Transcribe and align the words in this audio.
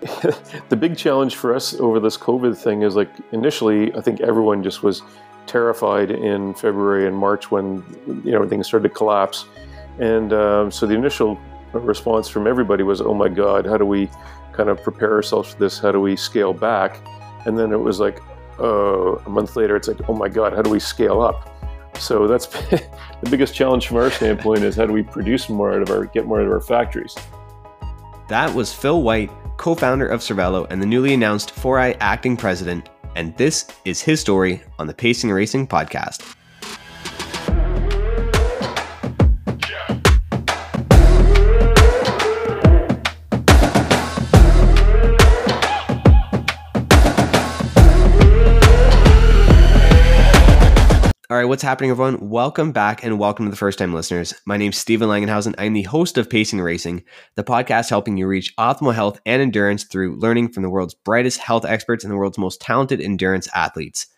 the 0.68 0.76
big 0.76 0.96
challenge 0.96 1.36
for 1.36 1.54
us 1.54 1.74
over 1.74 1.98
this 1.98 2.16
COVID 2.16 2.56
thing 2.56 2.82
is 2.82 2.94
like 2.94 3.10
initially, 3.32 3.92
I 3.94 4.00
think 4.00 4.20
everyone 4.20 4.62
just 4.62 4.82
was 4.82 5.02
terrified 5.46 6.10
in 6.10 6.54
February 6.54 7.06
and 7.06 7.16
March 7.16 7.50
when 7.50 7.84
you 8.06 8.30
know 8.30 8.36
everything 8.36 8.62
started 8.62 8.88
to 8.88 8.94
collapse, 8.94 9.46
and 9.98 10.32
um, 10.32 10.70
so 10.70 10.86
the 10.86 10.94
initial 10.94 11.38
response 11.72 12.28
from 12.28 12.46
everybody 12.46 12.84
was, 12.84 13.00
"Oh 13.00 13.14
my 13.14 13.28
God, 13.28 13.66
how 13.66 13.76
do 13.76 13.84
we 13.84 14.08
kind 14.52 14.68
of 14.68 14.80
prepare 14.82 15.12
ourselves 15.14 15.52
for 15.52 15.58
this? 15.58 15.78
How 15.78 15.90
do 15.90 16.00
we 16.00 16.14
scale 16.16 16.52
back?" 16.52 17.00
And 17.46 17.58
then 17.58 17.72
it 17.72 17.80
was 17.80 17.98
like, 17.98 18.20
uh, 18.60 19.16
a 19.16 19.30
month 19.30 19.56
later, 19.56 19.74
it's 19.74 19.88
like, 19.88 20.08
"Oh 20.08 20.14
my 20.14 20.28
God, 20.28 20.52
how 20.52 20.62
do 20.62 20.70
we 20.70 20.80
scale 20.80 21.20
up?" 21.20 21.48
So 21.98 22.28
that's 22.28 22.46
the 22.70 23.28
biggest 23.30 23.54
challenge 23.54 23.88
from 23.88 23.96
our 23.96 24.10
standpoint 24.10 24.62
is 24.62 24.76
how 24.76 24.86
do 24.86 24.92
we 24.92 25.02
produce 25.02 25.48
more 25.48 25.72
out 25.72 25.82
of 25.82 25.90
our 25.90 26.04
get 26.04 26.26
more 26.26 26.40
out 26.40 26.46
of 26.46 26.52
our 26.52 26.60
factories. 26.60 27.16
That 28.28 28.54
was 28.54 28.74
Phil 28.74 29.00
White, 29.00 29.30
co-founder 29.56 30.06
of 30.06 30.20
Cervelo 30.20 30.66
and 30.68 30.82
the 30.82 30.86
newly 30.86 31.14
announced 31.14 31.54
4iiii 31.54 31.96
acting 32.00 32.36
president, 32.36 32.90
and 33.16 33.34
this 33.38 33.66
is 33.86 34.02
his 34.02 34.20
story 34.20 34.62
on 34.78 34.86
the 34.86 34.92
Pacing 34.92 35.30
Racing 35.30 35.66
podcast. 35.66 36.36
Right, 51.38 51.44
what's 51.44 51.62
happening, 51.62 51.92
everyone? 51.92 52.30
Welcome 52.30 52.72
back 52.72 53.04
and 53.04 53.16
welcome 53.16 53.46
to 53.46 53.50
the 53.50 53.56
first 53.56 53.78
time 53.78 53.94
listeners. 53.94 54.34
My 54.44 54.56
name's 54.56 54.76
Stephen 54.76 55.08
Langenhausen. 55.08 55.54
I'm 55.56 55.72
the 55.72 55.84
host 55.84 56.18
of 56.18 56.28
Pacing 56.28 56.60
Racing, 56.60 57.04
the 57.36 57.44
podcast 57.44 57.90
helping 57.90 58.16
you 58.16 58.26
reach 58.26 58.56
optimal 58.56 58.92
health 58.92 59.20
and 59.24 59.40
endurance 59.40 59.84
through 59.84 60.16
learning 60.16 60.48
from 60.48 60.64
the 60.64 60.68
world's 60.68 60.94
brightest 60.94 61.38
health 61.38 61.64
experts 61.64 62.02
and 62.02 62.12
the 62.12 62.16
world's 62.16 62.38
most 62.38 62.60
talented 62.60 63.00
endurance 63.00 63.48
athletes. 63.54 64.08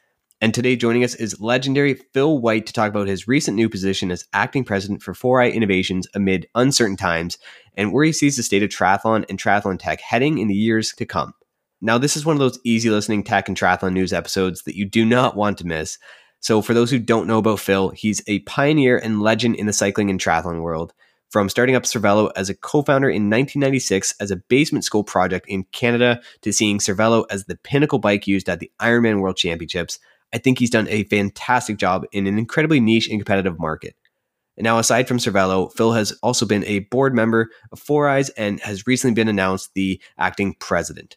And 0.40 0.54
today, 0.54 0.76
joining 0.76 1.04
us 1.04 1.14
is 1.14 1.38
legendary 1.42 1.92
Phil 2.14 2.38
White 2.38 2.64
to 2.68 2.72
talk 2.72 2.88
about 2.88 3.06
his 3.06 3.28
recent 3.28 3.54
new 3.54 3.68
position 3.68 4.10
as 4.10 4.24
acting 4.32 4.64
president 4.64 5.02
for 5.02 5.12
4iiii 5.12 5.52
Innovations 5.52 6.08
amid 6.14 6.46
uncertain 6.54 6.96
times 6.96 7.36
and 7.74 7.92
where 7.92 8.04
he 8.04 8.12
sees 8.12 8.38
the 8.38 8.42
state 8.42 8.62
of 8.62 8.70
triathlon 8.70 9.26
and 9.28 9.38
triathlon 9.38 9.78
tech 9.78 10.00
heading 10.00 10.38
in 10.38 10.48
the 10.48 10.54
years 10.54 10.94
to 10.94 11.04
come. 11.04 11.34
Now, 11.82 11.98
this 11.98 12.16
is 12.16 12.24
one 12.24 12.36
of 12.36 12.40
those 12.40 12.58
easy 12.64 12.88
listening 12.88 13.24
tech 13.24 13.46
and 13.48 13.58
triathlon 13.58 13.92
news 13.92 14.14
episodes 14.14 14.62
that 14.62 14.76
you 14.76 14.86
do 14.86 15.04
not 15.04 15.36
want 15.36 15.58
to 15.58 15.66
miss. 15.66 15.98
So, 16.40 16.62
for 16.62 16.72
those 16.72 16.90
who 16.90 16.98
don't 16.98 17.26
know 17.26 17.38
about 17.38 17.60
Phil, 17.60 17.90
he's 17.90 18.22
a 18.26 18.40
pioneer 18.40 18.98
and 18.98 19.20
legend 19.20 19.56
in 19.56 19.66
the 19.66 19.72
cycling 19.72 20.10
and 20.10 20.18
triathlon 20.18 20.62
world. 20.62 20.94
From 21.28 21.48
starting 21.48 21.76
up 21.76 21.84
Cervelo 21.84 22.32
as 22.34 22.48
a 22.48 22.54
co 22.54 22.82
founder 22.82 23.08
in 23.08 23.30
1996 23.30 24.14
as 24.18 24.32
a 24.32 24.36
basement 24.36 24.84
school 24.84 25.04
project 25.04 25.46
in 25.48 25.64
Canada 25.70 26.20
to 26.40 26.52
seeing 26.52 26.78
Cervelo 26.78 27.24
as 27.30 27.44
the 27.44 27.56
pinnacle 27.56 28.00
bike 28.00 28.26
used 28.26 28.48
at 28.48 28.58
the 28.58 28.72
Ironman 28.80 29.20
World 29.20 29.36
Championships, 29.36 30.00
I 30.32 30.38
think 30.38 30.58
he's 30.58 30.70
done 30.70 30.88
a 30.88 31.04
fantastic 31.04 31.76
job 31.76 32.04
in 32.10 32.26
an 32.26 32.38
incredibly 32.38 32.80
niche 32.80 33.08
and 33.08 33.20
competitive 33.20 33.60
market. 33.60 33.94
And 34.56 34.64
now, 34.64 34.78
aside 34.78 35.08
from 35.08 35.18
Cervelo, 35.18 35.72
Phil 35.72 35.92
has 35.92 36.12
also 36.22 36.46
been 36.46 36.64
a 36.64 36.80
board 36.80 37.14
member 37.14 37.50
of 37.70 37.82
4iiii 37.82 38.30
and 38.36 38.60
has 38.60 38.86
recently 38.86 39.14
been 39.14 39.28
announced 39.28 39.70
the 39.74 40.00
acting 40.18 40.54
president. 40.58 41.16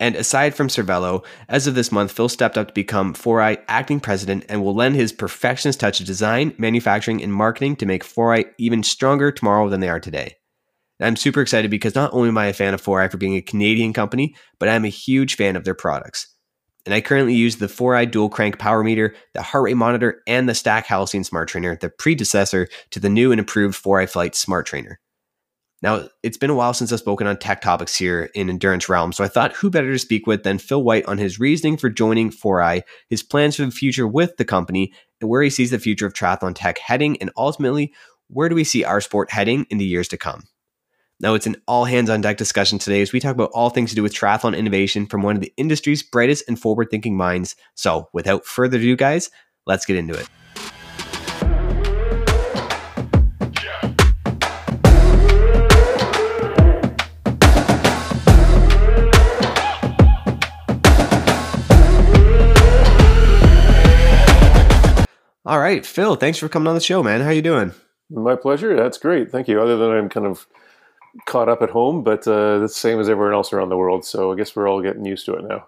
And 0.00 0.16
aside 0.16 0.54
from 0.54 0.68
Cervelo, 0.68 1.24
as 1.50 1.66
of 1.66 1.74
this 1.74 1.92
month, 1.92 2.10
Phil 2.10 2.30
stepped 2.30 2.56
up 2.56 2.68
to 2.68 2.74
become 2.74 3.12
4iiii 3.12 3.62
acting 3.68 4.00
president 4.00 4.46
and 4.48 4.64
will 4.64 4.74
lend 4.74 4.96
his 4.96 5.12
perfectionist 5.12 5.78
touch 5.78 6.00
of 6.00 6.06
design, 6.06 6.54
manufacturing, 6.56 7.22
and 7.22 7.32
marketing 7.32 7.76
to 7.76 7.86
make 7.86 8.02
4iiii 8.02 8.50
even 8.58 8.82
stronger 8.82 9.30
tomorrow 9.30 9.68
than 9.68 9.80
they 9.80 9.90
are 9.90 10.00
today. 10.00 10.36
And 10.98 11.06
I'm 11.06 11.16
super 11.16 11.42
excited 11.42 11.70
because 11.70 11.94
not 11.94 12.14
only 12.14 12.30
am 12.30 12.38
I 12.38 12.46
a 12.46 12.54
fan 12.54 12.72
of 12.72 12.82
4iiii 12.82 13.10
for 13.10 13.18
being 13.18 13.36
a 13.36 13.42
Canadian 13.42 13.92
company, 13.92 14.34
but 14.58 14.70
I'm 14.70 14.86
a 14.86 14.88
huge 14.88 15.36
fan 15.36 15.54
of 15.54 15.64
their 15.64 15.74
products. 15.74 16.34
And 16.86 16.94
I 16.94 17.02
currently 17.02 17.34
use 17.34 17.56
the 17.56 17.66
4iiii 17.66 18.10
dual 18.10 18.30
crank 18.30 18.58
power 18.58 18.82
meter, 18.82 19.14
the 19.34 19.42
heart 19.42 19.64
rate 19.64 19.76
monitor, 19.76 20.22
and 20.26 20.48
the 20.48 20.54
STAC 20.54 20.86
Halcyon 20.86 21.24
Smart 21.24 21.48
Trainer, 21.48 21.76
the 21.76 21.90
predecessor 21.90 22.68
to 22.90 23.00
the 23.00 23.10
new 23.10 23.32
and 23.32 23.38
improved 23.38 23.82
4iiii 23.82 24.10
Fliiiight 24.10 24.34
Smart 24.34 24.64
Trainer. 24.64 24.98
Now, 25.82 26.08
it's 26.22 26.36
been 26.36 26.50
a 26.50 26.54
while 26.54 26.74
since 26.74 26.92
I've 26.92 26.98
spoken 26.98 27.26
on 27.26 27.38
tech 27.38 27.62
topics 27.62 27.96
here 27.96 28.30
in 28.34 28.50
Endurance 28.50 28.88
Realm, 28.88 29.12
so 29.12 29.24
I 29.24 29.28
thought 29.28 29.54
who 29.54 29.70
better 29.70 29.90
to 29.90 29.98
speak 29.98 30.26
with 30.26 30.42
than 30.42 30.58
Phil 30.58 30.82
White 30.82 31.06
on 31.06 31.16
his 31.16 31.40
reasoning 31.40 31.78
for 31.78 31.88
joining 31.88 32.30
4iiii, 32.30 32.82
his 33.08 33.22
plans 33.22 33.56
for 33.56 33.64
the 33.64 33.70
future 33.70 34.06
with 34.06 34.36
the 34.36 34.44
company, 34.44 34.92
and 35.20 35.30
where 35.30 35.42
he 35.42 35.48
sees 35.48 35.70
the 35.70 35.78
future 35.78 36.06
of 36.06 36.12
triathlon 36.12 36.52
tech 36.54 36.78
heading, 36.78 37.16
and 37.22 37.30
ultimately, 37.34 37.94
where 38.28 38.50
do 38.50 38.54
we 38.54 38.64
see 38.64 38.84
our 38.84 39.00
sport 39.00 39.30
heading 39.30 39.66
in 39.70 39.78
the 39.78 39.86
years 39.86 40.08
to 40.08 40.18
come? 40.18 40.44
Now, 41.18 41.32
it's 41.34 41.46
an 41.46 41.56
all 41.66 41.86
hands 41.86 42.10
on 42.10 42.20
deck 42.20 42.36
discussion 42.36 42.78
today 42.78 43.00
as 43.00 43.12
we 43.12 43.20
talk 43.20 43.34
about 43.34 43.50
all 43.54 43.70
things 43.70 43.90
to 43.90 43.96
do 43.96 44.02
with 44.02 44.14
triathlon 44.14 44.56
innovation 44.56 45.06
from 45.06 45.22
one 45.22 45.34
of 45.34 45.42
the 45.42 45.52
industry's 45.56 46.02
brightest 46.02 46.44
and 46.46 46.60
forward 46.60 46.88
thinking 46.90 47.16
minds. 47.16 47.56
So, 47.74 48.08
without 48.12 48.44
further 48.44 48.76
ado, 48.76 48.96
guys, 48.96 49.30
let's 49.66 49.86
get 49.86 49.96
into 49.96 50.14
it. 50.14 50.28
All 65.50 65.58
right, 65.58 65.84
Phil, 65.84 66.14
thanks 66.14 66.38
for 66.38 66.48
coming 66.48 66.68
on 66.68 66.76
the 66.76 66.80
show, 66.80 67.02
man. 67.02 67.22
How 67.22 67.30
you 67.30 67.42
doing? 67.42 67.72
My 68.08 68.36
pleasure. 68.36 68.76
That's 68.76 68.98
great. 68.98 69.32
Thank 69.32 69.48
you. 69.48 69.60
Other 69.60 69.76
than 69.76 69.90
I'm 69.90 70.08
kind 70.08 70.24
of 70.24 70.46
caught 71.26 71.48
up 71.48 71.60
at 71.60 71.70
home, 71.70 72.04
but 72.04 72.20
uh, 72.28 72.60
the 72.60 72.68
same 72.68 73.00
as 73.00 73.08
everyone 73.08 73.34
else 73.34 73.52
around 73.52 73.68
the 73.68 73.76
world. 73.76 74.04
So 74.04 74.30
I 74.30 74.36
guess 74.36 74.54
we're 74.54 74.68
all 74.68 74.80
getting 74.80 75.04
used 75.04 75.26
to 75.26 75.34
it 75.34 75.42
now. 75.48 75.66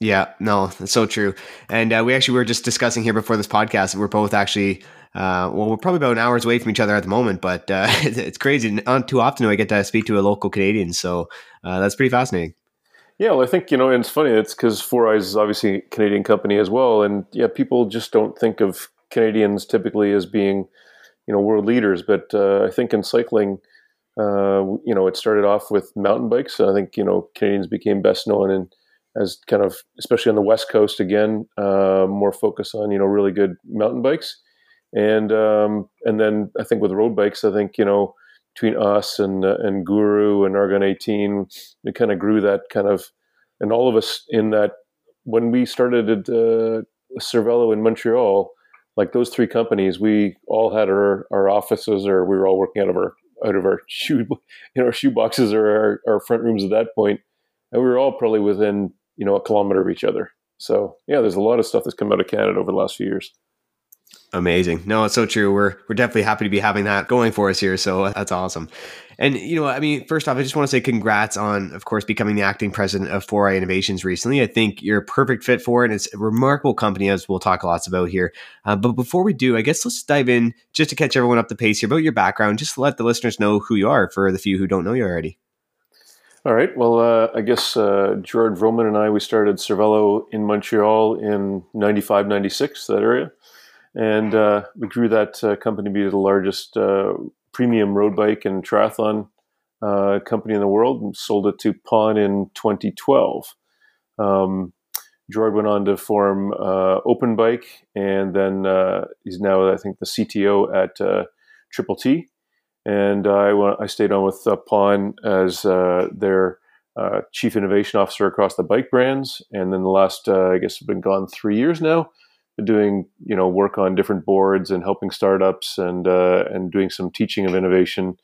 Yeah, 0.00 0.32
no, 0.40 0.66
that's 0.66 0.90
so 0.90 1.06
true. 1.06 1.36
And 1.70 1.92
uh, 1.92 2.02
we 2.04 2.14
actually 2.14 2.34
were 2.34 2.44
just 2.44 2.64
discussing 2.64 3.04
here 3.04 3.12
before 3.12 3.36
this 3.36 3.46
podcast. 3.46 3.94
We're 3.94 4.08
both 4.08 4.34
actually, 4.34 4.82
uh, 5.14 5.52
well, 5.54 5.70
we're 5.70 5.76
probably 5.76 5.98
about 5.98 6.10
an 6.10 6.18
hour's 6.18 6.44
away 6.44 6.58
from 6.58 6.72
each 6.72 6.80
other 6.80 6.96
at 6.96 7.04
the 7.04 7.08
moment, 7.08 7.40
but 7.40 7.70
uh, 7.70 7.86
it's 8.02 8.38
crazy. 8.38 8.72
Not 8.72 9.06
too 9.06 9.20
often 9.20 9.46
do 9.46 9.50
I 9.52 9.54
get 9.54 9.68
to 9.68 9.84
speak 9.84 10.06
to 10.06 10.18
a 10.18 10.20
local 10.20 10.50
Canadian, 10.50 10.92
so 10.92 11.28
uh, 11.62 11.78
that's 11.78 11.94
pretty 11.94 12.10
fascinating. 12.10 12.54
Yeah, 13.20 13.30
well, 13.30 13.42
I 13.42 13.46
think 13.46 13.70
you 13.70 13.76
know, 13.76 13.88
and 13.88 14.00
it's 14.00 14.10
funny. 14.10 14.30
It's 14.30 14.52
because 14.52 14.82
4iiii's 14.82 15.26
is 15.26 15.36
obviously 15.36 15.76
a 15.76 15.80
Canadian 15.92 16.24
company 16.24 16.58
as 16.58 16.68
well, 16.68 17.04
and 17.04 17.24
yeah, 17.30 17.46
people 17.46 17.84
just 17.84 18.10
don't 18.10 18.36
think 18.36 18.60
of 18.60 18.88
Canadians 19.12 19.64
typically 19.64 20.12
as 20.12 20.26
being, 20.26 20.66
you 21.26 21.34
know, 21.34 21.40
world 21.40 21.66
leaders. 21.66 22.02
But 22.02 22.34
uh, 22.34 22.64
I 22.64 22.70
think 22.70 22.92
in 22.92 23.04
cycling, 23.04 23.58
uh, 24.18 24.64
you 24.84 24.94
know, 24.94 25.06
it 25.06 25.16
started 25.16 25.44
off 25.44 25.70
with 25.70 25.92
mountain 25.94 26.28
bikes. 26.28 26.58
I 26.58 26.74
think 26.74 26.96
you 26.96 27.04
know 27.04 27.28
Canadians 27.36 27.68
became 27.68 28.02
best 28.02 28.26
known 28.26 28.50
and 28.50 28.74
as 29.20 29.38
kind 29.46 29.62
of, 29.62 29.76
especially 29.98 30.30
on 30.30 30.36
the 30.36 30.42
west 30.42 30.70
coast, 30.70 31.00
again, 31.00 31.46
uh, 31.58 32.06
more 32.08 32.32
focus 32.32 32.74
on 32.74 32.90
you 32.90 32.98
know 32.98 33.04
really 33.04 33.32
good 33.32 33.56
mountain 33.64 34.02
bikes, 34.02 34.40
and 34.94 35.32
um, 35.32 35.88
and 36.04 36.18
then 36.18 36.50
I 36.58 36.64
think 36.64 36.82
with 36.82 36.92
road 36.92 37.14
bikes, 37.14 37.44
I 37.44 37.52
think 37.52 37.76
you 37.78 37.84
know 37.84 38.14
between 38.54 38.76
us 38.76 39.18
and 39.18 39.44
uh, 39.44 39.56
and 39.60 39.84
Guru 39.84 40.44
and 40.44 40.56
Argon 40.56 40.82
18, 40.82 41.46
it 41.84 41.94
kind 41.94 42.12
of 42.12 42.18
grew 42.18 42.40
that 42.40 42.62
kind 42.72 42.86
of, 42.86 43.10
and 43.60 43.72
all 43.72 43.88
of 43.88 43.96
us 43.96 44.24
in 44.30 44.50
that 44.50 44.72
when 45.24 45.50
we 45.50 45.66
started 45.66 46.08
at 46.08 46.28
uh, 46.28 46.82
Cervelo 47.20 47.72
in 47.72 47.82
Montreal, 47.82 48.50
like 48.96 49.12
those 49.12 49.30
three 49.30 49.46
companies, 49.46 49.98
we 49.98 50.36
all 50.46 50.74
had 50.74 50.88
our, 50.88 51.26
our 51.30 51.48
offices, 51.48 52.06
or 52.06 52.24
we 52.24 52.36
were 52.36 52.46
all 52.46 52.58
working 52.58 52.82
out 52.82 52.88
of 52.88 52.96
our 52.96 53.14
out 53.44 53.56
of 53.56 53.64
our 53.64 53.80
shoe, 53.88 54.26
you 54.28 54.36
know, 54.76 54.86
our 54.86 54.92
shoe 54.92 55.10
boxes 55.10 55.52
or 55.52 55.66
our, 55.66 56.00
our 56.06 56.20
front 56.20 56.42
rooms 56.42 56.64
at 56.64 56.70
that 56.70 56.88
point, 56.94 57.20
and 57.72 57.82
we 57.82 57.88
were 57.88 57.98
all 57.98 58.12
probably 58.12 58.40
within 58.40 58.92
you 59.16 59.24
know 59.24 59.36
a 59.36 59.42
kilometer 59.42 59.80
of 59.80 59.90
each 59.90 60.04
other. 60.04 60.30
So 60.58 60.96
yeah, 61.08 61.20
there's 61.20 61.34
a 61.34 61.40
lot 61.40 61.58
of 61.58 61.66
stuff 61.66 61.84
that's 61.84 61.96
come 61.96 62.12
out 62.12 62.20
of 62.20 62.28
Canada 62.28 62.58
over 62.58 62.70
the 62.70 62.76
last 62.76 62.96
few 62.96 63.06
years. 63.06 63.32
Amazing. 64.34 64.82
No, 64.86 65.04
it's 65.04 65.14
so 65.14 65.26
true. 65.26 65.52
We're 65.52 65.76
we're 65.88 65.94
definitely 65.94 66.22
happy 66.22 66.46
to 66.46 66.50
be 66.50 66.58
having 66.58 66.84
that 66.84 67.06
going 67.06 67.32
for 67.32 67.50
us 67.50 67.60
here. 67.60 67.76
So 67.76 68.10
that's 68.10 68.32
awesome. 68.32 68.68
And 69.18 69.36
you 69.36 69.56
know, 69.56 69.66
I 69.66 69.78
mean, 69.78 70.06
first 70.06 70.26
off, 70.26 70.38
I 70.38 70.42
just 70.42 70.56
want 70.56 70.66
to 70.66 70.70
say 70.70 70.80
congrats 70.80 71.36
on, 71.36 71.70
of 71.74 71.84
course, 71.84 72.04
becoming 72.04 72.34
the 72.34 72.42
acting 72.42 72.70
president 72.70 73.10
of 73.10 73.26
4iiii 73.26 73.58
Innovations 73.58 74.06
recently. 74.06 74.40
I 74.40 74.46
think 74.46 74.82
you're 74.82 75.00
a 75.00 75.04
perfect 75.04 75.44
fit 75.44 75.60
for 75.60 75.84
it. 75.84 75.92
It's 75.92 76.12
a 76.14 76.18
remarkable 76.18 76.72
company, 76.72 77.10
as 77.10 77.28
we'll 77.28 77.40
talk 77.40 77.62
lots 77.62 77.86
about 77.86 78.08
here. 78.08 78.32
Uh, 78.64 78.74
but 78.74 78.92
before 78.92 79.22
we 79.22 79.34
do, 79.34 79.54
I 79.54 79.60
guess 79.60 79.84
let's 79.84 80.02
dive 80.02 80.30
in 80.30 80.54
just 80.72 80.88
to 80.90 80.96
catch 80.96 81.14
everyone 81.14 81.36
up 81.36 81.48
the 81.48 81.54
pace 81.54 81.80
here 81.80 81.86
about 81.88 81.96
your 81.96 82.12
background, 82.12 82.58
just 82.58 82.74
to 82.74 82.80
let 82.80 82.96
the 82.96 83.04
listeners 83.04 83.38
know 83.38 83.58
who 83.58 83.74
you 83.74 83.90
are 83.90 84.08
for 84.08 84.32
the 84.32 84.38
few 84.38 84.56
who 84.56 84.66
don't 84.66 84.84
know 84.84 84.94
you 84.94 85.04
already. 85.04 85.36
All 86.46 86.54
right. 86.54 86.74
Well, 86.76 86.98
uh, 86.98 87.28
I 87.34 87.42
guess 87.42 87.76
uh, 87.76 88.16
Gerard 88.22 88.56
Vroomen 88.56 88.88
and 88.88 88.96
I, 88.96 89.10
we 89.10 89.20
started 89.20 89.56
Cervelo 89.56 90.24
in 90.32 90.44
Montreal 90.44 91.20
in 91.20 91.62
95, 91.74 92.26
96, 92.26 92.86
that 92.86 93.02
area 93.02 93.30
and 93.94 94.34
uh, 94.34 94.64
we 94.76 94.88
grew 94.88 95.08
that 95.08 95.42
uh, 95.44 95.56
company 95.56 95.88
to 95.88 95.92
be 95.92 96.08
the 96.08 96.16
largest 96.16 96.76
uh, 96.76 97.12
premium 97.52 97.94
road 97.94 98.16
bike 98.16 98.44
and 98.44 98.66
triathlon 98.66 99.28
uh, 99.82 100.20
company 100.24 100.54
in 100.54 100.60
the 100.60 100.66
world, 100.66 101.02
and 101.02 101.16
sold 101.16 101.46
it 101.46 101.58
to 101.58 101.74
Pon 101.74 102.16
in 102.16 102.50
2012. 102.54 103.54
Um, 104.18 104.72
Gerard 105.30 105.54
went 105.54 105.68
on 105.68 105.84
to 105.86 105.96
form 105.96 106.52
uh, 106.52 107.00
Open 107.04 107.36
Bike, 107.36 107.86
and 107.94 108.34
then 108.34 108.66
uh, 108.66 109.06
he's 109.24 109.40
now, 109.40 109.72
I 109.72 109.76
think, 109.76 109.98
the 109.98 110.06
CTO 110.06 110.74
at 110.74 111.26
Triple 111.72 111.96
T. 111.96 112.28
And 112.84 113.26
I, 113.26 113.52
I 113.80 113.86
stayed 113.86 114.12
on 114.12 114.24
with 114.24 114.46
Pon 114.66 115.14
as 115.24 115.62
their 115.62 116.58
chief 117.32 117.56
innovation 117.56 117.98
officer 117.98 118.26
across 118.26 118.56
the 118.56 118.62
bike 118.62 118.90
brands, 118.90 119.42
and 119.52 119.72
then 119.72 119.82
the 119.82 119.88
last, 119.88 120.28
uh, 120.28 120.50
I 120.50 120.58
guess, 120.58 120.78
I've 120.80 120.86
been 120.86 121.00
gone 121.00 121.26
three 121.26 121.56
years 121.56 121.80
now. 121.80 122.10
Doing 122.62 123.06
you 123.24 123.34
know 123.34 123.48
work 123.48 123.78
on 123.78 123.94
different 123.94 124.26
boards 124.26 124.70
and 124.70 124.82
helping 124.82 125.10
startups 125.10 125.78
and 125.78 126.06
uh, 126.06 126.44
and 126.50 126.70
doing 126.70 126.90
some 126.90 127.10
teaching 127.10 127.46
of 127.46 127.54
innovation 127.54 128.16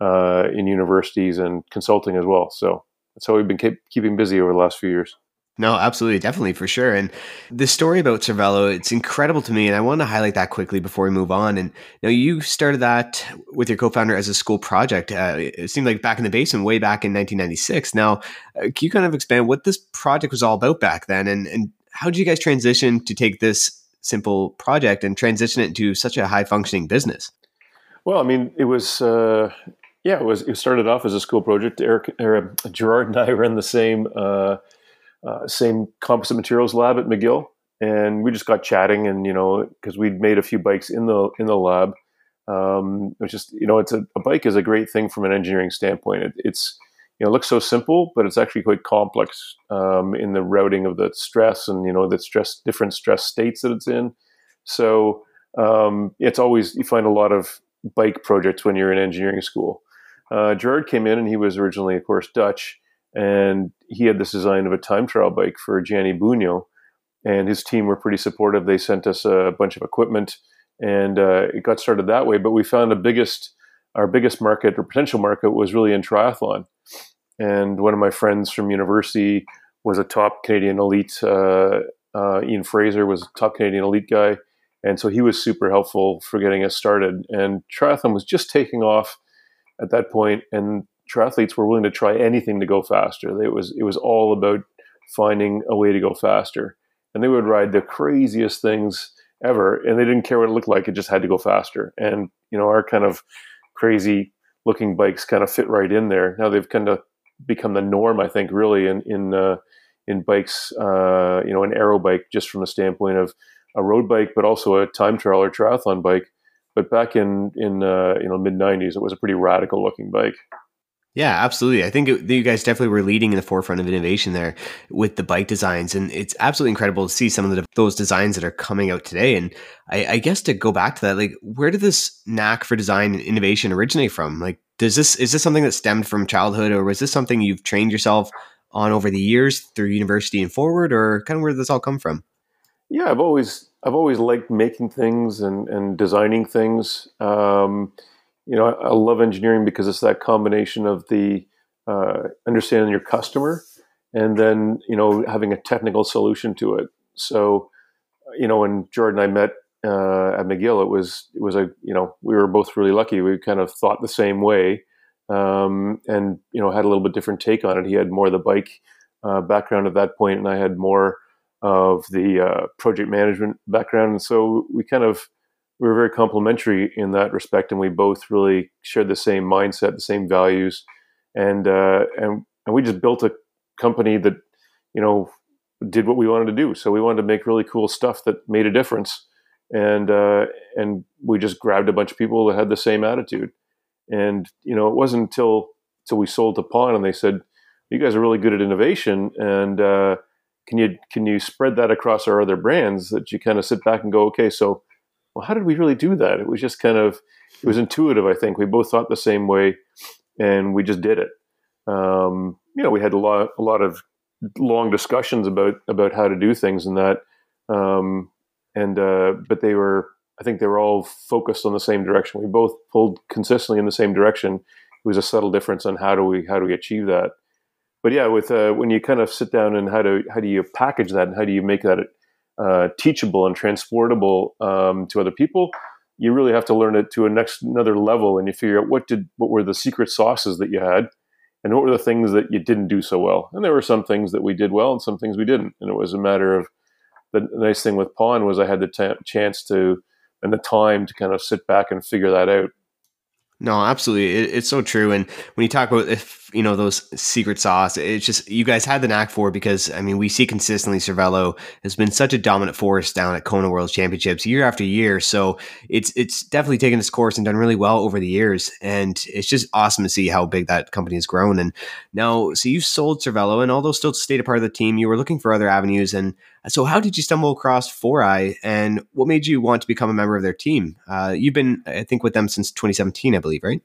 uh, 0.00 0.48
in 0.52 0.66
universities 0.66 1.38
and 1.38 1.62
consulting 1.70 2.16
as 2.16 2.24
well. 2.24 2.50
So 2.50 2.84
that's 3.14 3.26
how 3.26 3.36
we've 3.36 3.48
been 3.48 3.58
keep, 3.58 3.78
keeping 3.90 4.16
busy 4.16 4.40
over 4.40 4.52
the 4.52 4.58
last 4.58 4.78
few 4.78 4.90
years. 4.90 5.16
No, 5.60 5.74
absolutely, 5.74 6.20
definitely 6.20 6.52
for 6.52 6.68
sure. 6.68 6.94
And 6.94 7.10
the 7.50 7.66
story 7.66 7.98
about 7.98 8.20
Cervelo, 8.20 8.72
it's 8.72 8.92
incredible 8.92 9.42
to 9.42 9.52
me, 9.52 9.66
and 9.66 9.74
I 9.74 9.80
want 9.80 10.00
to 10.00 10.04
highlight 10.04 10.36
that 10.36 10.50
quickly 10.50 10.78
before 10.78 11.04
we 11.04 11.10
move 11.10 11.32
on. 11.32 11.58
And 11.58 11.72
you 12.00 12.08
know, 12.08 12.10
you 12.10 12.40
started 12.40 12.78
that 12.78 13.26
with 13.48 13.68
your 13.68 13.76
co-founder 13.76 14.14
as 14.14 14.28
a 14.28 14.34
school 14.34 14.60
project. 14.60 15.10
Uh, 15.10 15.34
it 15.36 15.68
seemed 15.68 15.84
like 15.84 16.00
back 16.00 16.18
in 16.18 16.24
the 16.24 16.30
basement, 16.30 16.64
way 16.64 16.78
back 16.78 17.04
in 17.04 17.12
1996. 17.12 17.92
Now, 17.92 18.20
uh, 18.54 18.70
can 18.72 18.72
you 18.82 18.90
kind 18.90 19.04
of 19.04 19.14
expand 19.14 19.48
what 19.48 19.64
this 19.64 19.78
project 19.92 20.30
was 20.30 20.44
all 20.44 20.54
about 20.54 20.78
back 20.78 21.08
then, 21.08 21.26
and 21.26 21.48
and 21.48 21.72
how 21.98 22.06
did 22.06 22.16
you 22.16 22.24
guys 22.24 22.38
transition 22.38 23.04
to 23.04 23.12
take 23.12 23.40
this 23.40 23.84
simple 24.02 24.50
project 24.50 25.02
and 25.02 25.16
transition 25.16 25.62
it 25.62 25.66
into 25.66 25.96
such 25.96 26.16
a 26.16 26.28
high 26.28 26.44
functioning 26.44 26.86
business? 26.86 27.32
Well, 28.04 28.20
I 28.20 28.22
mean, 28.22 28.52
it 28.56 28.66
was. 28.66 29.02
Uh, 29.02 29.52
yeah, 30.04 30.20
it 30.20 30.24
was. 30.24 30.42
It 30.42 30.56
started 30.56 30.86
off 30.86 31.04
as 31.04 31.12
a 31.12 31.18
school 31.18 31.42
project. 31.42 31.80
Eric, 31.80 32.14
Eric 32.20 32.52
Gerard, 32.70 33.08
and 33.08 33.16
I 33.16 33.32
were 33.34 33.42
in 33.42 33.56
the 33.56 33.62
same 33.62 34.06
uh, 34.14 34.58
uh, 35.26 35.48
same 35.48 35.88
composite 36.00 36.36
materials 36.36 36.72
lab 36.72 36.98
at 36.98 37.06
McGill, 37.06 37.46
and 37.80 38.22
we 38.22 38.30
just 38.30 38.46
got 38.46 38.62
chatting, 38.62 39.08
and 39.08 39.26
you 39.26 39.32
know, 39.32 39.68
because 39.82 39.98
we'd 39.98 40.20
made 40.20 40.38
a 40.38 40.42
few 40.42 40.60
bikes 40.60 40.90
in 40.90 41.06
the 41.06 41.30
in 41.40 41.46
the 41.46 41.56
lab. 41.56 41.94
Um, 42.46 43.16
it 43.18 43.24
was 43.24 43.32
just 43.32 43.52
you 43.54 43.66
know, 43.66 43.78
it's 43.78 43.92
a, 43.92 44.06
a, 44.16 44.20
bike 44.20 44.46
is 44.46 44.54
a 44.54 44.62
great 44.62 44.88
thing 44.88 45.08
from 45.08 45.24
an 45.24 45.32
engineering 45.32 45.70
standpoint. 45.70 46.22
It, 46.22 46.32
it's 46.36 46.78
you 47.18 47.24
know, 47.24 47.30
it 47.30 47.32
looks 47.32 47.48
so 47.48 47.58
simple, 47.58 48.12
but 48.14 48.26
it's 48.26 48.38
actually 48.38 48.62
quite 48.62 48.84
complex 48.84 49.56
um, 49.70 50.14
in 50.14 50.34
the 50.34 50.42
routing 50.42 50.86
of 50.86 50.96
the 50.96 51.10
stress 51.12 51.66
and 51.66 51.84
you 51.84 51.92
know 51.92 52.08
the 52.08 52.18
stress 52.18 52.60
different 52.64 52.94
stress 52.94 53.24
states 53.24 53.62
that 53.62 53.72
it's 53.72 53.88
in. 53.88 54.12
So 54.64 55.22
um, 55.56 56.14
it's 56.18 56.38
always 56.38 56.74
you 56.74 56.84
find 56.84 57.06
a 57.06 57.10
lot 57.10 57.32
of 57.32 57.60
bike 57.96 58.22
projects 58.22 58.64
when 58.64 58.76
you're 58.76 58.92
in 58.92 58.98
engineering 58.98 59.40
school. 59.40 59.82
Uh, 60.30 60.54
Gerard 60.54 60.86
came 60.86 61.06
in 61.06 61.18
and 61.18 61.28
he 61.28 61.36
was 61.36 61.56
originally, 61.56 61.96
of 61.96 62.04
course, 62.04 62.28
Dutch, 62.34 62.78
and 63.14 63.72
he 63.88 64.04
had 64.04 64.18
this 64.18 64.32
design 64.32 64.66
of 64.66 64.72
a 64.72 64.78
time 64.78 65.06
trial 65.06 65.30
bike 65.30 65.56
for 65.64 65.80
Gianni 65.80 66.12
Bugno, 66.12 66.66
and 67.24 67.48
his 67.48 67.64
team 67.64 67.86
were 67.86 67.96
pretty 67.96 68.18
supportive. 68.18 68.66
They 68.66 68.78
sent 68.78 69.06
us 69.06 69.24
a 69.24 69.52
bunch 69.58 69.76
of 69.76 69.82
equipment, 69.82 70.36
and 70.80 71.18
uh, 71.18 71.48
it 71.54 71.62
got 71.62 71.80
started 71.80 72.06
that 72.06 72.26
way. 72.26 72.38
But 72.38 72.50
we 72.50 72.62
found 72.62 72.92
the 72.92 72.96
biggest, 72.96 73.54
our 73.94 74.06
biggest 74.06 74.40
market 74.40 74.78
or 74.78 74.84
potential 74.84 75.18
market 75.18 75.50
was 75.50 75.74
really 75.74 75.92
in 75.92 76.02
triathlon. 76.02 76.66
And 77.38 77.80
one 77.80 77.94
of 77.94 78.00
my 78.00 78.10
friends 78.10 78.50
from 78.50 78.70
university 78.70 79.46
was 79.84 79.98
a 79.98 80.04
top 80.04 80.42
Canadian 80.44 80.78
elite. 80.78 81.18
Uh, 81.22 81.80
uh, 82.14 82.42
Ian 82.42 82.64
Fraser 82.64 83.06
was 83.06 83.22
a 83.22 83.38
top 83.38 83.56
Canadian 83.56 83.84
elite 83.84 84.08
guy, 84.10 84.38
and 84.82 84.98
so 84.98 85.08
he 85.08 85.20
was 85.20 85.42
super 85.42 85.70
helpful 85.70 86.20
for 86.20 86.40
getting 86.40 86.64
us 86.64 86.76
started. 86.76 87.24
And 87.28 87.62
triathlon 87.72 88.12
was 88.12 88.24
just 88.24 88.50
taking 88.50 88.82
off 88.82 89.18
at 89.80 89.90
that 89.90 90.10
point, 90.10 90.42
and 90.52 90.84
triathletes 91.12 91.56
were 91.56 91.66
willing 91.66 91.84
to 91.84 91.90
try 91.90 92.16
anything 92.16 92.60
to 92.60 92.66
go 92.66 92.82
faster. 92.82 93.42
It 93.42 93.52
was 93.52 93.74
it 93.78 93.84
was 93.84 93.96
all 93.96 94.32
about 94.32 94.60
finding 95.14 95.62
a 95.68 95.76
way 95.76 95.92
to 95.92 96.00
go 96.00 96.14
faster, 96.14 96.76
and 97.14 97.22
they 97.22 97.28
would 97.28 97.44
ride 97.44 97.72
the 97.72 97.80
craziest 97.80 98.60
things 98.60 99.12
ever, 99.44 99.76
and 99.76 99.98
they 99.98 100.04
didn't 100.04 100.22
care 100.22 100.38
what 100.38 100.48
it 100.48 100.52
looked 100.52 100.68
like. 100.68 100.88
It 100.88 100.92
just 100.92 101.08
had 101.08 101.22
to 101.22 101.28
go 101.28 101.38
faster. 101.38 101.94
And 101.98 102.30
you 102.50 102.58
know, 102.58 102.66
our 102.66 102.82
kind 102.82 103.04
of 103.04 103.22
crazy 103.74 104.32
looking 104.66 104.96
bikes 104.96 105.24
kind 105.24 105.42
of 105.42 105.50
fit 105.50 105.68
right 105.68 105.90
in 105.90 106.08
there. 106.08 106.36
Now 106.38 106.48
they've 106.48 106.68
kind 106.68 106.88
of 106.88 107.00
become 107.46 107.74
the 107.74 107.82
norm, 107.82 108.20
I 108.20 108.28
think, 108.28 108.50
really 108.52 108.86
in 108.86 109.02
in 109.06 109.34
uh, 109.34 109.56
in 110.06 110.22
bikes. 110.22 110.72
Uh, 110.80 111.42
you 111.46 111.52
know, 111.52 111.64
an 111.64 111.74
aero 111.74 111.98
bike, 111.98 112.26
just 112.32 112.50
from 112.50 112.60
the 112.60 112.66
standpoint 112.66 113.18
of 113.18 113.34
a 113.76 113.82
road 113.82 114.08
bike, 114.08 114.30
but 114.34 114.44
also 114.44 114.76
a 114.76 114.86
time 114.86 115.18
trial 115.18 115.42
or 115.42 115.50
triathlon 115.50 116.02
bike. 116.02 116.26
But 116.74 116.90
back 116.90 117.16
in 117.16 117.52
in 117.56 117.82
uh, 117.82 118.14
you 118.20 118.28
know 118.28 118.38
mid 118.38 118.54
'90s, 118.54 118.96
it 118.96 119.02
was 119.02 119.12
a 119.12 119.16
pretty 119.16 119.34
radical 119.34 119.82
looking 119.82 120.10
bike. 120.10 120.36
Yeah, 121.18 121.44
absolutely. 121.44 121.82
I 121.82 121.90
think 121.90 122.08
it, 122.08 122.30
you 122.30 122.44
guys 122.44 122.62
definitely 122.62 122.90
were 122.90 123.02
leading 123.02 123.32
in 123.32 123.36
the 123.36 123.42
forefront 123.42 123.80
of 123.80 123.88
innovation 123.88 124.34
there 124.34 124.54
with 124.88 125.16
the 125.16 125.24
bike 125.24 125.48
designs, 125.48 125.96
and 125.96 126.12
it's 126.12 126.32
absolutely 126.38 126.70
incredible 126.70 127.08
to 127.08 127.12
see 127.12 127.28
some 127.28 127.44
of 127.44 127.56
the, 127.56 127.66
those 127.74 127.96
designs 127.96 128.36
that 128.36 128.44
are 128.44 128.52
coming 128.52 128.92
out 128.92 129.04
today. 129.04 129.34
And 129.34 129.52
I, 129.90 130.06
I, 130.06 130.18
guess 130.18 130.40
to 130.42 130.54
go 130.54 130.70
back 130.70 130.94
to 130.94 131.00
that, 131.00 131.16
like, 131.16 131.34
where 131.42 131.72
did 131.72 131.80
this 131.80 132.22
knack 132.24 132.62
for 132.62 132.76
design 132.76 133.14
and 133.14 133.20
innovation 133.20 133.72
originate 133.72 134.12
from? 134.12 134.38
Like, 134.38 134.60
does 134.78 134.94
this 134.94 135.16
is 135.16 135.32
this 135.32 135.42
something 135.42 135.64
that 135.64 135.72
stemmed 135.72 136.06
from 136.06 136.24
childhood, 136.24 136.70
or 136.70 136.84
was 136.84 137.00
this 137.00 137.10
something 137.10 137.40
you've 137.40 137.64
trained 137.64 137.90
yourself 137.90 138.30
on 138.70 138.92
over 138.92 139.10
the 139.10 139.18
years 139.18 139.62
through 139.74 139.86
university 139.86 140.40
and 140.40 140.52
forward, 140.52 140.92
or 140.92 141.24
kind 141.26 141.38
of 141.38 141.42
where 141.42 141.50
did 141.50 141.58
this 141.58 141.68
all 141.68 141.80
come 141.80 141.98
from? 141.98 142.22
Yeah, 142.90 143.10
I've 143.10 143.18
always 143.18 143.68
I've 143.82 143.96
always 143.96 144.20
liked 144.20 144.52
making 144.52 144.90
things 144.90 145.40
and 145.40 145.68
and 145.68 145.98
designing 145.98 146.44
things. 146.44 147.08
Um, 147.18 147.92
you 148.48 148.56
know, 148.56 148.66
I, 148.66 148.92
love 148.94 149.20
engineering 149.20 149.64
because 149.64 149.86
it's 149.86 150.00
that 150.00 150.20
combination 150.20 150.86
of 150.86 151.06
the 151.08 151.46
uh, 151.86 152.28
understanding 152.46 152.90
your 152.90 153.00
customer 153.00 153.62
and 154.14 154.38
then 154.38 154.80
you 154.88 154.96
know 154.96 155.24
having 155.26 155.52
a 155.52 155.60
technical 155.60 156.04
solution 156.04 156.54
to 156.54 156.74
it. 156.74 156.88
So, 157.14 157.70
you 158.38 158.48
know, 158.48 158.58
when 158.58 158.88
Jordan 158.92 159.20
and 159.20 159.30
I 159.30 159.32
met 159.32 159.50
uh, 159.84 160.40
at 160.40 160.46
McGill, 160.46 160.82
it 160.82 160.88
was 160.88 161.28
it 161.34 161.42
was 161.42 161.56
a 161.56 161.70
you 161.82 161.94
know 161.94 162.16
we 162.22 162.34
were 162.34 162.46
both 162.46 162.76
really 162.76 162.92
lucky. 162.92 163.20
We 163.20 163.38
kind 163.38 163.60
of 163.60 163.70
thought 163.72 164.00
the 164.00 164.08
same 164.08 164.40
way, 164.40 164.82
um, 165.28 166.00
and 166.06 166.38
you 166.52 166.60
know 166.60 166.70
had 166.70 166.84
a 166.84 166.88
little 166.88 167.02
bit 167.02 167.14
different 167.14 167.40
take 167.40 167.64
on 167.64 167.78
it. 167.78 167.86
He 167.86 167.94
had 167.94 168.10
more 168.10 168.26
of 168.26 168.32
the 168.32 168.38
bike 168.38 168.70
uh, 169.22 169.40
background 169.40 169.86
at 169.86 169.94
that 169.94 170.16
point, 170.16 170.38
and 170.38 170.48
I 170.48 170.56
had 170.56 170.78
more 170.78 171.18
of 171.60 172.04
the 172.10 172.40
uh, 172.40 172.66
project 172.78 173.10
management 173.10 173.58
background. 173.66 174.12
And 174.12 174.22
so 174.22 174.66
we 174.72 174.84
kind 174.84 175.02
of 175.02 175.28
we 175.80 175.88
were 175.88 175.94
very 175.94 176.10
complementary 176.10 176.92
in 176.96 177.12
that 177.12 177.32
respect, 177.32 177.70
and 177.70 177.80
we 177.80 177.88
both 177.88 178.30
really 178.30 178.70
shared 178.82 179.08
the 179.08 179.16
same 179.16 179.44
mindset, 179.44 179.94
the 179.94 180.00
same 180.00 180.28
values, 180.28 180.84
and 181.34 181.68
uh, 181.68 182.04
and 182.16 182.44
and 182.66 182.74
we 182.74 182.82
just 182.82 183.00
built 183.00 183.22
a 183.22 183.32
company 183.80 184.18
that 184.18 184.34
you 184.94 185.00
know 185.00 185.30
did 185.88 186.06
what 186.06 186.16
we 186.16 186.28
wanted 186.28 186.46
to 186.46 186.52
do. 186.52 186.74
So 186.74 186.90
we 186.90 187.00
wanted 187.00 187.22
to 187.22 187.26
make 187.28 187.46
really 187.46 187.64
cool 187.64 187.88
stuff 187.88 188.24
that 188.24 188.48
made 188.48 188.66
a 188.66 188.72
difference, 188.72 189.26
and 189.70 190.10
uh, 190.10 190.46
and 190.76 191.04
we 191.24 191.38
just 191.38 191.60
grabbed 191.60 191.88
a 191.88 191.92
bunch 191.92 192.10
of 192.10 192.18
people 192.18 192.46
that 192.46 192.58
had 192.58 192.70
the 192.70 192.76
same 192.76 193.04
attitude. 193.04 193.50
And 194.08 194.46
you 194.64 194.74
know, 194.74 194.88
it 194.88 194.94
wasn't 194.94 195.22
until 195.22 195.68
until 196.04 196.18
we 196.18 196.26
sold 196.26 196.56
to 196.56 196.62
Pon 196.62 196.94
and 196.96 197.04
they 197.04 197.12
said, 197.12 197.40
"You 197.90 198.00
guys 198.00 198.16
are 198.16 198.20
really 198.20 198.38
good 198.38 198.52
at 198.52 198.60
innovation, 198.60 199.30
and 199.36 199.80
uh, 199.80 200.16
can 200.66 200.78
you 200.78 200.98
can 201.12 201.24
you 201.24 201.38
spread 201.38 201.76
that 201.76 201.92
across 201.92 202.26
our 202.26 202.42
other 202.42 202.56
brands?" 202.56 203.10
That 203.10 203.30
you 203.30 203.38
kind 203.38 203.58
of 203.58 203.64
sit 203.64 203.84
back 203.84 204.02
and 204.02 204.12
go, 204.12 204.24
"Okay, 204.26 204.50
so." 204.50 204.82
Well, 205.38 205.46
how 205.46 205.54
did 205.54 205.62
we 205.62 205.76
really 205.76 205.94
do 205.94 206.16
that? 206.16 206.40
It 206.40 206.48
was 206.48 206.60
just 206.60 206.80
kind 206.80 206.98
of, 206.98 207.20
it 207.62 207.66
was 207.66 207.78
intuitive. 207.78 208.26
I 208.26 208.34
think 208.34 208.58
we 208.58 208.66
both 208.66 208.90
thought 208.90 209.08
the 209.08 209.14
same 209.14 209.46
way, 209.46 209.76
and 210.40 210.74
we 210.74 210.82
just 210.82 211.00
did 211.00 211.20
it. 211.20 211.28
Um, 211.86 212.58
you 212.74 212.82
know, 212.82 212.90
we 212.90 213.00
had 213.00 213.12
a 213.12 213.18
lot, 213.18 213.50
a 213.56 213.62
lot 213.62 213.80
of 213.80 214.02
long 214.58 214.90
discussions 214.90 215.46
about 215.46 215.74
about 215.86 216.12
how 216.12 216.26
to 216.26 216.34
do 216.34 216.54
things 216.54 216.86
and 216.86 216.96
that, 216.96 217.18
um, 217.68 218.32
and 218.74 218.98
uh, 218.98 219.34
but 219.48 219.60
they 219.60 219.74
were, 219.74 220.08
I 220.40 220.42
think 220.42 220.58
they 220.58 220.66
were 220.66 220.80
all 220.80 221.04
focused 221.04 221.64
on 221.64 221.72
the 221.72 221.78
same 221.78 222.02
direction. 222.02 222.40
We 222.40 222.48
both 222.48 222.72
pulled 222.92 223.20
consistently 223.30 223.78
in 223.78 223.86
the 223.86 223.92
same 223.92 224.12
direction. 224.12 224.54
It 224.56 225.04
was 225.04 225.18
a 225.18 225.22
subtle 225.22 225.52
difference 225.52 225.86
on 225.86 225.94
how 225.94 226.16
do 226.16 226.24
we 226.24 226.46
how 226.48 226.58
do 226.58 226.66
we 226.66 226.74
achieve 226.74 227.06
that. 227.06 227.30
But 228.02 228.10
yeah, 228.10 228.26
with 228.26 228.50
uh, 228.50 228.72
when 228.72 228.90
you 228.90 229.00
kind 229.00 229.20
of 229.20 229.30
sit 229.30 229.52
down 229.52 229.76
and 229.76 229.88
how 229.88 230.02
do 230.02 230.24
how 230.34 230.40
do 230.40 230.48
you 230.48 230.64
package 230.74 231.12
that 231.12 231.28
and 231.28 231.36
how 231.36 231.44
do 231.44 231.52
you 231.52 231.62
make 231.62 231.82
that 231.82 231.98
uh, 232.58 232.88
teachable 232.98 233.46
and 233.46 233.54
transportable 233.54 234.54
um, 234.60 235.06
to 235.08 235.20
other 235.20 235.30
people, 235.30 235.70
you 236.18 236.32
really 236.32 236.52
have 236.52 236.64
to 236.66 236.74
learn 236.74 236.96
it 236.96 237.10
to 237.12 237.26
a 237.26 237.30
next 237.30 237.62
another 237.62 237.96
level, 237.96 238.38
and 238.38 238.48
you 238.48 238.52
figure 238.52 238.80
out 238.80 238.88
what 238.88 239.06
did 239.06 239.28
what 239.36 239.50
were 239.50 239.62
the 239.62 239.74
secret 239.74 240.10
sauces 240.10 240.58
that 240.58 240.70
you 240.70 240.80
had, 240.80 241.08
and 241.62 241.74
what 241.74 241.84
were 241.84 241.90
the 241.90 241.98
things 241.98 242.32
that 242.32 242.46
you 242.50 242.58
didn't 242.58 242.88
do 242.88 243.00
so 243.00 243.18
well. 243.18 243.50
And 243.52 243.64
there 243.64 243.72
were 243.72 243.82
some 243.82 244.04
things 244.04 244.32
that 244.32 244.42
we 244.42 244.54
did 244.54 244.72
well, 244.72 244.92
and 244.92 245.02
some 245.02 245.18
things 245.18 245.36
we 245.36 245.44
didn't. 245.44 245.74
And 245.80 245.90
it 245.90 245.94
was 245.94 246.12
a 246.12 246.18
matter 246.18 246.58
of 246.58 246.66
the 247.32 247.46
nice 247.52 247.82
thing 247.82 247.96
with 247.96 248.14
Pon 248.14 248.46
was 248.46 248.58
I 248.58 248.66
had 248.66 248.80
the 248.80 248.88
t- 248.88 249.14
chance 249.24 249.64
to 249.64 250.02
and 250.42 250.52
the 250.52 250.58
time 250.58 251.06
to 251.06 251.14
kind 251.14 251.32
of 251.32 251.42
sit 251.42 251.66
back 251.66 251.86
and 251.90 252.04
figure 252.04 252.30
that 252.30 252.48
out. 252.48 252.70
No, 253.60 253.80
absolutely. 253.84 254.36
It, 254.36 254.54
it's 254.54 254.68
so 254.68 254.82
true. 254.82 255.10
And 255.10 255.28
when 255.54 255.64
you 255.64 255.68
talk 255.68 255.90
about 255.90 256.08
if 256.08 256.48
you 256.54 256.62
know 256.62 256.76
those 256.76 257.08
secret 257.20 257.58
sauce, 257.58 257.96
it's 257.96 258.24
just 258.24 258.48
you 258.48 258.64
guys 258.64 258.84
had 258.84 259.02
the 259.02 259.08
knack 259.08 259.30
for 259.30 259.50
because 259.50 259.90
I 259.90 260.00
mean 260.00 260.16
we 260.16 260.28
see 260.28 260.46
consistently 260.46 261.00
Cervelo 261.00 261.58
has 261.82 261.96
been 261.96 262.12
such 262.12 262.32
a 262.32 262.38
dominant 262.38 262.76
force 262.76 263.12
down 263.12 263.34
at 263.34 263.44
Kona 263.44 263.68
World 263.68 263.90
Championships 263.90 264.46
year 264.46 264.62
after 264.62 264.84
year. 264.84 265.18
So 265.18 265.58
it's 265.88 266.12
it's 266.14 266.44
definitely 266.44 266.78
taken 266.78 267.00
its 267.00 267.10
course 267.10 267.36
and 267.36 267.44
done 267.44 267.56
really 267.56 267.74
well 267.74 267.98
over 267.98 268.20
the 268.20 268.28
years. 268.28 268.70
And 268.80 269.20
it's 269.26 269.48
just 269.48 269.66
awesome 269.72 270.04
to 270.04 270.08
see 270.10 270.28
how 270.28 270.46
big 270.46 270.68
that 270.68 270.92
company 270.92 271.16
has 271.16 271.26
grown. 271.26 271.58
And 271.58 271.72
now, 272.12 272.54
so 272.54 272.68
you've 272.68 272.84
sold 272.84 273.22
Cervelo, 273.22 273.60
and 273.60 273.72
although 273.72 273.92
still 273.92 274.14
stayed 274.14 274.40
a 274.40 274.44
part 274.44 274.58
of 274.58 274.62
the 274.62 274.70
team, 274.70 274.98
you 274.98 275.08
were 275.08 275.16
looking 275.16 275.40
for 275.40 275.52
other 275.52 275.68
avenues. 275.68 276.14
And 276.14 276.34
so, 276.66 276.84
how 276.84 277.00
did 277.00 277.16
you 277.16 277.22
stumble 277.22 277.52
across 277.52 277.88
4iiii, 277.90 278.56
and 278.62 279.04
what 279.12 279.28
made 279.28 279.46
you 279.46 279.60
want 279.60 279.82
to 279.82 279.88
become 279.88 280.10
a 280.10 280.14
member 280.14 280.36
of 280.36 280.42
their 280.42 280.52
team? 280.52 280.96
Uh, 281.06 281.34
you've 281.36 281.54
been, 281.54 281.82
I 281.86 282.02
think, 282.02 282.22
with 282.22 282.34
them 282.34 282.48
since 282.48 282.72
2017, 282.72 283.34
I 283.34 283.38
believe, 283.38 283.62
right? 283.62 283.82